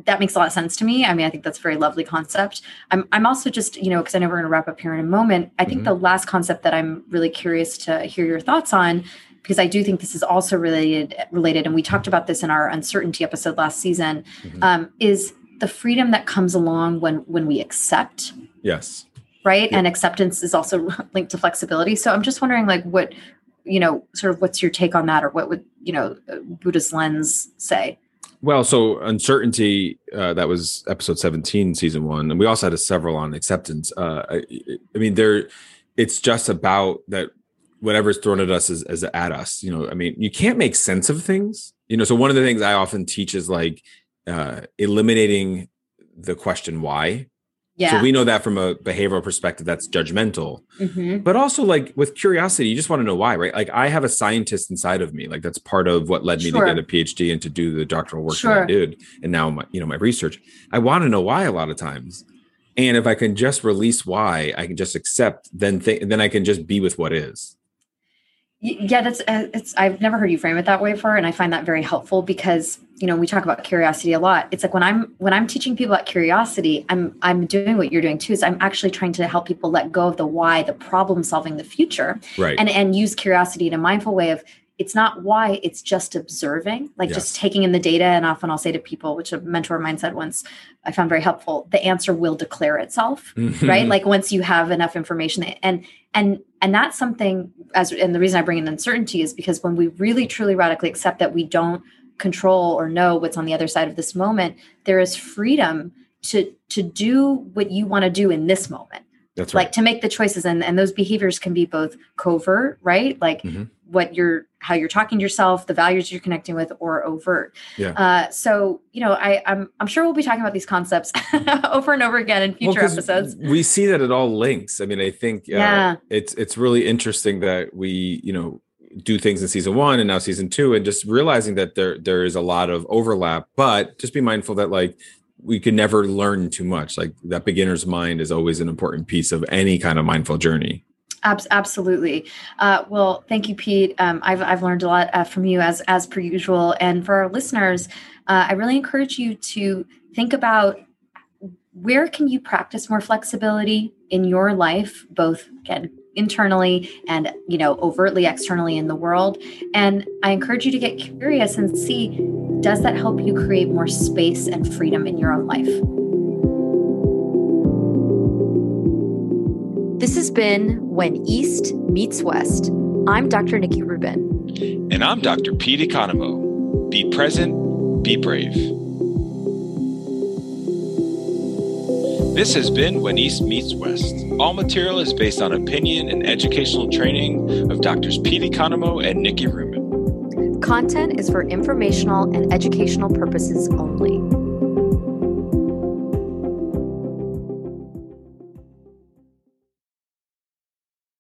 that 0.06 0.20
makes 0.20 0.36
a 0.36 0.40
lot 0.40 0.48
of 0.48 0.54
sense 0.54 0.76
to 0.78 0.86
me. 0.86 1.06
I 1.06 1.14
mean, 1.14 1.26
I 1.26 1.30
think 1.30 1.44
that's 1.44 1.60
a 1.60 1.62
very 1.62 1.76
lovely 1.76 2.04
concept. 2.04 2.62
I'm, 2.92 3.08
I'm 3.12 3.26
also 3.26 3.50
just, 3.50 3.78
you 3.78 3.90
know, 3.90 4.00
because 4.00 4.16
I 4.16 4.20
know 4.20 4.28
we're 4.28 4.36
going 4.36 4.44
to 4.46 4.50
wrap 4.50 4.68
up 4.68 4.80
here 4.80 4.94
in 4.94 5.00
a 5.00 5.04
moment. 5.04 5.52
I 5.60 5.66
think 5.66 5.82
Mhm. 5.82 5.86
the 5.86 5.94
last 5.96 6.26
concept 6.28 6.64
that 6.64 6.74
I'm 6.74 7.04
really 7.10 7.30
curious 7.30 7.78
to 7.80 8.04
hear 8.06 8.26
your 8.26 8.40
thoughts 8.40 8.74
on, 8.74 9.04
because 9.42 9.60
I 9.60 9.68
do 9.68 9.84
think 9.84 10.00
this 10.00 10.16
is 10.16 10.24
also 10.24 10.56
related, 10.58 11.14
related, 11.32 11.66
and 11.66 11.76
we 11.76 11.82
talked 11.82 12.08
about 12.08 12.26
this 12.28 12.42
in 12.42 12.50
our 12.50 12.68
uncertainty 12.70 13.24
episode 13.24 13.58
last 13.58 13.80
season, 13.80 14.24
Mhm. 14.44 14.64
um, 14.64 14.90
is 15.00 15.34
the 15.60 15.68
freedom 15.68 16.12
that 16.12 16.26
comes 16.26 16.54
along 16.56 17.02
when 17.02 17.18
when 17.28 17.46
we 17.46 17.60
accept, 17.60 18.34
yes. 18.64 19.06
Right? 19.44 19.70
And 19.72 19.88
acceptance 19.88 20.44
is 20.44 20.54
also 20.54 20.90
linked 21.14 21.32
to 21.32 21.38
flexibility. 21.38 21.96
So 21.96 22.14
I'm 22.14 22.22
just 22.22 22.42
wondering, 22.42 22.66
like, 22.66 22.84
what, 22.84 23.14
you 23.64 23.80
know, 23.80 24.06
sort 24.14 24.34
of, 24.34 24.42
what's 24.42 24.62
your 24.62 24.72
take 24.72 24.96
on 24.96 25.06
that, 25.08 25.24
or 25.24 25.30
what 25.30 25.50
would 25.50 25.64
you 25.84 25.94
know, 25.94 26.18
Buddhist 26.44 26.94
lens 26.94 27.50
say? 27.58 27.98
Well, 28.42 28.64
so 28.64 29.00
uncertainty, 29.00 30.00
uh, 30.16 30.34
that 30.34 30.48
was 30.48 30.84
episode 30.88 31.20
17, 31.20 31.76
season 31.76 32.06
one. 32.06 32.32
And 32.32 32.40
we 32.40 32.46
also 32.46 32.68
had 32.68 32.74
a 32.74 32.78
several 32.78 33.16
on 33.16 33.34
acceptance. 33.34 33.92
Uh, 33.96 34.24
I, 34.30 34.44
I 34.96 34.98
mean, 34.98 35.14
there, 35.14 35.50
it's 35.96 36.20
just 36.20 36.50
about 36.50 37.02
that 37.08 37.30
whatever's 37.82 38.18
thrown 38.18 38.40
at 38.40 38.50
us 38.50 38.70
is, 38.70 38.84
is 38.84 39.04
at 39.04 39.32
us. 39.32 39.62
You 39.62 39.72
know, 39.72 39.90
I 39.90 39.94
mean, 39.94 40.16
you 40.18 40.32
can't 40.32 40.58
make 40.58 40.76
sense 40.76 41.10
of 41.10 41.24
things. 41.24 41.74
You 41.88 41.98
know, 41.98 42.04
so 42.04 42.16
one 42.16 42.30
of 42.30 42.36
the 42.36 42.44
things 42.44 42.62
I 42.62 42.74
often 42.74 43.06
teach 43.06 43.36
is 43.36 43.50
like 43.50 43.84
uh, 44.26 44.62
eliminating 44.78 45.70
the 46.18 46.36
question 46.36 46.82
why. 46.82 47.28
Yeah. 47.82 47.92
So 47.98 48.02
we 48.02 48.12
know 48.12 48.24
that 48.24 48.44
from 48.44 48.58
a 48.58 48.76
behavioral 48.76 49.24
perspective, 49.24 49.66
that's 49.66 49.88
judgmental. 49.88 50.62
Mhm. 50.80 51.24
but 51.24 51.36
also 51.36 51.62
like 51.64 51.94
with 51.96 52.16
curiosity 52.16 52.68
you 52.70 52.76
just 52.76 52.90
want 52.90 53.00
to 53.02 53.04
know 53.10 53.16
why 53.24 53.34
right 53.36 53.54
like 53.54 53.70
i 53.84 53.88
have 53.96 54.04
a 54.04 54.10
scientist 54.10 54.72
inside 54.72 55.02
of 55.06 55.14
me 55.14 55.24
like 55.28 55.42
that's 55.46 55.58
part 55.74 55.88
of 55.88 56.10
what 56.10 56.26
led 56.30 56.40
me 56.40 56.50
Sure. 56.50 56.66
to 56.66 56.74
get 56.74 56.80
a 56.84 56.88
phd 56.92 57.32
and 57.34 57.42
to 57.46 57.50
do 57.50 57.66
the 57.80 57.86
doctoral 57.86 58.24
work 58.24 58.40
that 58.42 58.58
i 58.64 58.66
did 58.66 58.90
and 59.24 59.32
now 59.32 59.46
my 59.58 59.64
you 59.74 59.80
know 59.82 59.86
my 59.86 60.00
research 60.10 60.36
i 60.72 60.80
want 60.88 61.04
to 61.04 61.10
know 61.10 61.22
why 61.22 61.44
a 61.44 61.52
lot 61.60 61.70
of 61.70 61.78
times 61.78 62.24
and 62.78 62.98
if 62.98 63.06
i 63.06 63.16
can 63.22 63.36
just 63.36 63.64
release 63.64 64.06
why 64.06 64.54
i 64.58 64.66
can 64.68 64.76
just 64.84 64.96
accept 64.96 65.50
then 65.54 65.80
th- 65.80 66.02
then 66.10 66.20
i 66.26 66.28
can 66.28 66.44
just 66.44 66.66
be 66.66 66.80
with 66.80 66.98
what 66.98 67.14
is 67.14 67.58
yeah 68.62 69.02
that's 69.02 69.22
uh, 69.22 69.48
it's 69.54 69.76
i've 69.76 70.00
never 70.02 70.18
heard 70.18 70.32
you 70.32 70.38
frame 70.38 70.58
it 70.58 70.66
that 70.66 70.82
way 70.82 70.94
before 70.94 71.16
and 71.16 71.26
i 71.26 71.32
find 71.32 71.52
that 71.52 71.66
very 71.66 71.82
helpful 71.82 72.22
because 72.22 72.80
you 72.98 73.08
know 73.08 73.16
we 73.16 73.26
talk 73.26 73.44
about 73.44 73.64
curiosity 73.64 74.14
a 74.14 74.20
lot. 74.20 74.48
It's 74.52 74.64
like 74.64 74.74
when 74.74 74.84
i'm 74.84 75.14
when 75.18 75.34
i'm 75.34 75.48
teaching 75.48 75.76
people 75.76 75.96
about 75.96 76.06
curiosity 76.06 76.86
i'm 76.90 77.18
i'm 77.24 77.48
doing 77.48 77.78
what 77.78 77.92
you're 77.92 78.02
doing 78.02 78.20
too 78.20 78.34
is 78.34 78.44
i'm 78.44 78.58
actually 78.62 78.92
trying 78.92 79.14
to 79.14 79.28
help 79.28 79.48
people 79.48 79.72
let 79.72 79.92
go 79.92 80.08
of 80.08 80.18
the 80.18 80.26
why 80.28 80.62
the 80.62 80.74
problem 80.74 81.24
solving 81.24 81.58
the 81.58 81.64
future 81.64 82.20
right. 82.38 82.60
and 82.60 82.70
and 82.70 82.96
use 82.96 83.16
curiosity 83.16 83.66
in 83.66 83.74
a 83.74 83.78
mindful 83.78 84.14
way 84.14 84.30
of 84.30 84.44
it's 84.82 84.96
not 85.02 85.12
why 85.24 85.60
it's 85.68 85.82
just 85.94 86.16
observing 86.16 86.82
like 86.98 87.10
Yes. 87.10 87.18
just 87.20 87.36
taking 87.44 87.64
in 87.64 87.72
the 87.72 87.80
data 87.92 88.04
and 88.18 88.26
often 88.26 88.50
i'll 88.50 88.58
say 88.66 88.72
to 88.72 88.80
people 88.80 89.16
which 89.16 89.32
a 89.34 89.40
mentor 89.56 89.76
of 89.78 89.82
mine 89.82 89.98
said 89.98 90.14
once 90.16 90.44
i 90.88 90.92
found 90.92 91.08
very 91.10 91.22
helpful 91.30 91.68
the 91.72 91.82
answer 91.92 92.14
will 92.14 92.36
declare 92.36 92.78
itself 92.86 93.34
right 93.74 93.88
like 93.88 94.06
once 94.06 94.32
you 94.36 94.42
have 94.42 94.72
enough 94.72 94.96
information 94.96 95.44
and 95.44 95.86
and 96.14 96.28
and 96.62 96.74
that's 96.78 96.98
something 96.98 97.52
as 97.76 97.92
and 97.92 98.14
the 98.16 98.20
reason 98.20 98.38
i 98.40 98.42
bring 98.42 98.58
in 98.58 98.68
uncertainty 98.68 99.22
is 99.22 99.34
because 99.34 99.62
when 99.64 99.76
we 99.76 99.88
really 100.06 100.26
truly 100.36 100.56
radically 100.56 100.90
accept 100.90 101.20
that 101.20 101.34
we 101.34 101.44
don't 101.44 101.82
control 102.18 102.74
or 102.80 102.88
know 102.90 103.16
what's 103.16 103.38
on 103.38 103.46
the 103.46 103.54
other 103.54 103.68
side 103.68 103.88
of 103.88 103.96
this 103.96 104.14
moment 104.16 104.56
there 104.86 105.00
is 105.00 105.16
freedom 105.16 105.92
to 106.22 106.54
to 106.70 106.82
do 106.84 107.34
what 107.56 107.72
you 107.72 107.86
want 107.86 108.04
to 108.04 108.10
do 108.12 108.30
in 108.30 108.46
this 108.48 108.70
moment 108.70 109.04
That's 109.36 109.54
right. 109.54 109.64
like 109.64 109.72
to 109.74 109.82
make 109.82 110.02
the 110.02 110.10
choices 110.10 110.46
and 110.46 110.64
and 110.64 110.78
those 110.78 110.92
behaviors 110.92 111.40
can 111.40 111.54
be 111.54 111.66
both 111.66 111.96
covert 112.18 112.78
right 112.82 113.20
like 113.22 113.42
Mhm. 113.42 113.70
what 113.86 114.14
you're 114.16 114.46
how 114.62 114.76
you're 114.76 114.88
talking 114.88 115.18
to 115.18 115.22
yourself 115.24 115.66
the 115.68 115.74
values 115.74 116.12
you're 116.12 116.22
connecting 116.22 116.56
with 116.56 116.72
or 116.80 117.04
overt 117.04 117.56
Yeah. 117.78 117.90
uh 117.98 118.30
so 118.30 118.80
you 118.94 119.02
know 119.02 119.14
i 119.14 119.42
i'm 119.48 119.70
i'm 119.80 119.88
sure 119.88 120.04
we'll 120.04 120.14
be 120.14 120.24
talking 120.24 120.42
about 120.42 120.54
these 120.54 120.66
concepts 120.66 121.12
over 121.72 121.94
and 121.94 122.04
over 122.04 122.18
again 122.18 122.56
in 122.60 122.68
Well, 122.68 122.78
episodes 122.78 123.36
We 123.36 123.64
see 123.64 123.86
that 123.88 124.02
it 124.02 124.12
all 124.12 124.38
links. 124.38 124.80
I 124.80 124.86
mean, 124.86 125.02
I 125.02 125.12
think 125.12 125.46
uh, 125.50 125.58
Yeah. 125.58 125.96
it's 126.10 126.34
it's 126.36 126.58
really 126.58 126.88
interesting 126.88 127.40
that 127.42 127.74
we, 127.76 128.22
you 128.24 128.34
know, 128.34 128.62
do 129.04 129.18
things 129.18 129.42
in 129.42 129.48
season 129.48 129.74
one 129.76 130.00
and 130.00 130.08
now 130.08 130.20
season 130.20 130.50
two, 130.50 130.74
and 130.76 130.84
just 130.86 131.06
realizing 131.06 131.56
that 131.56 131.76
there 131.76 131.98
there 131.98 132.24
is 132.24 132.36
a 132.36 132.42
lot 132.42 132.70
of 132.70 132.86
overlap. 132.90 133.48
But 133.56 133.98
just 134.00 134.14
be 134.14 134.22
mindful 134.22 134.56
that 134.56 134.70
like 134.70 134.98
we 135.44 135.60
can 135.60 135.76
never 135.76 136.06
learn 136.08 136.50
too 136.50 136.64
much. 136.66 136.98
Like 136.98 137.14
that 137.24 137.46
beginner's 137.46 137.86
mind 137.86 138.22
is 138.22 138.32
always 138.32 138.60
an 138.60 138.70
important 138.70 139.08
piece 139.08 139.32
of 139.32 139.44
any 139.50 139.80
kind 139.80 139.98
of 139.98 140.06
mindful 140.06 140.38
journey. 140.38 140.84
Abs- 141.24 141.48
absolutely. 141.52 142.26
Uh, 142.60 142.84
well, 142.90 143.24
thank 143.30 143.48
you, 143.48 143.56
Pete. 143.56 143.94
Um, 144.00 144.20
I've 144.24 144.42
I've 144.42 144.64
learned 144.64 144.84
a 144.84 144.88
lot 144.88 145.10
uh, 145.14 145.24
from 145.24 145.46
you 145.46 145.60
as 145.62 145.82
as 145.82 146.08
per 146.08 146.20
usual. 146.20 146.76
And 146.80 147.06
for 147.06 147.16
our 147.16 147.30
listeners, 147.30 147.88
uh, 148.28 148.48
I 148.50 148.54
really 148.54 148.76
encourage 148.76 149.20
you 149.20 149.36
to 149.36 149.86
think 150.16 150.34
about 150.34 150.80
where 151.74 152.08
can 152.08 152.28
you 152.28 152.40
practice 152.40 152.90
more 152.90 153.02
flexibility 153.02 153.94
in 154.10 154.24
your 154.24 154.54
life, 154.54 155.06
both 155.12 155.48
again 155.62 155.92
internally 156.16 156.90
and 157.08 157.34
you 157.48 157.58
know 157.58 157.76
overtly 157.78 158.26
externally 158.26 158.78
in 158.78 158.88
the 158.88 158.96
world. 158.96 159.38
And 159.74 160.08
I 160.24 160.32
encourage 160.32 160.66
you 160.66 160.72
to 160.72 160.80
get 160.80 160.98
curious 160.98 161.58
and 161.58 161.78
see 161.78 162.20
does 162.62 162.84
that 162.84 162.96
help 162.96 163.20
you 163.22 163.34
create 163.34 163.70
more 163.70 163.88
space 163.88 164.48
and 164.48 164.72
freedom 164.76 165.08
in 165.08 165.18
your 165.18 165.34
own 165.34 165.48
life. 165.48 166.01
This 170.12 170.28
has 170.28 170.32
been 170.32 170.90
When 170.90 171.26
East 171.26 171.74
Meets 171.74 172.22
West. 172.22 172.70
I'm 173.08 173.30
Dr. 173.30 173.58
Nikki 173.58 173.82
Rubin. 173.82 174.90
And 174.92 175.06
I'm 175.06 175.22
Dr. 175.22 175.54
Pete 175.54 175.90
Economou. 175.90 176.92
Be 176.92 177.10
present, 177.12 178.04
be 178.04 178.18
brave. 178.18 178.54
This 182.36 182.54
has 182.56 182.70
been 182.70 183.00
When 183.02 183.18
East 183.18 183.42
Meets 183.42 183.74
West. 183.74 184.14
All 184.38 184.52
material 184.52 185.00
is 185.00 185.14
based 185.14 185.42
on 185.42 185.54
opinion 185.54 186.10
and 186.10 186.28
educational 186.28 186.90
training 186.90 187.72
of 187.72 187.80
Doctors 187.80 188.18
Pete 188.18 188.42
Economou 188.42 189.10
and 189.10 189.22
Nikki 189.22 189.48
Rubin. 189.48 190.60
Content 190.60 191.22
is 191.22 191.30
for 191.30 191.44
informational 191.44 192.36
and 192.36 192.52
educational 192.52 193.10
purposes 193.10 193.70
only. 193.70 194.21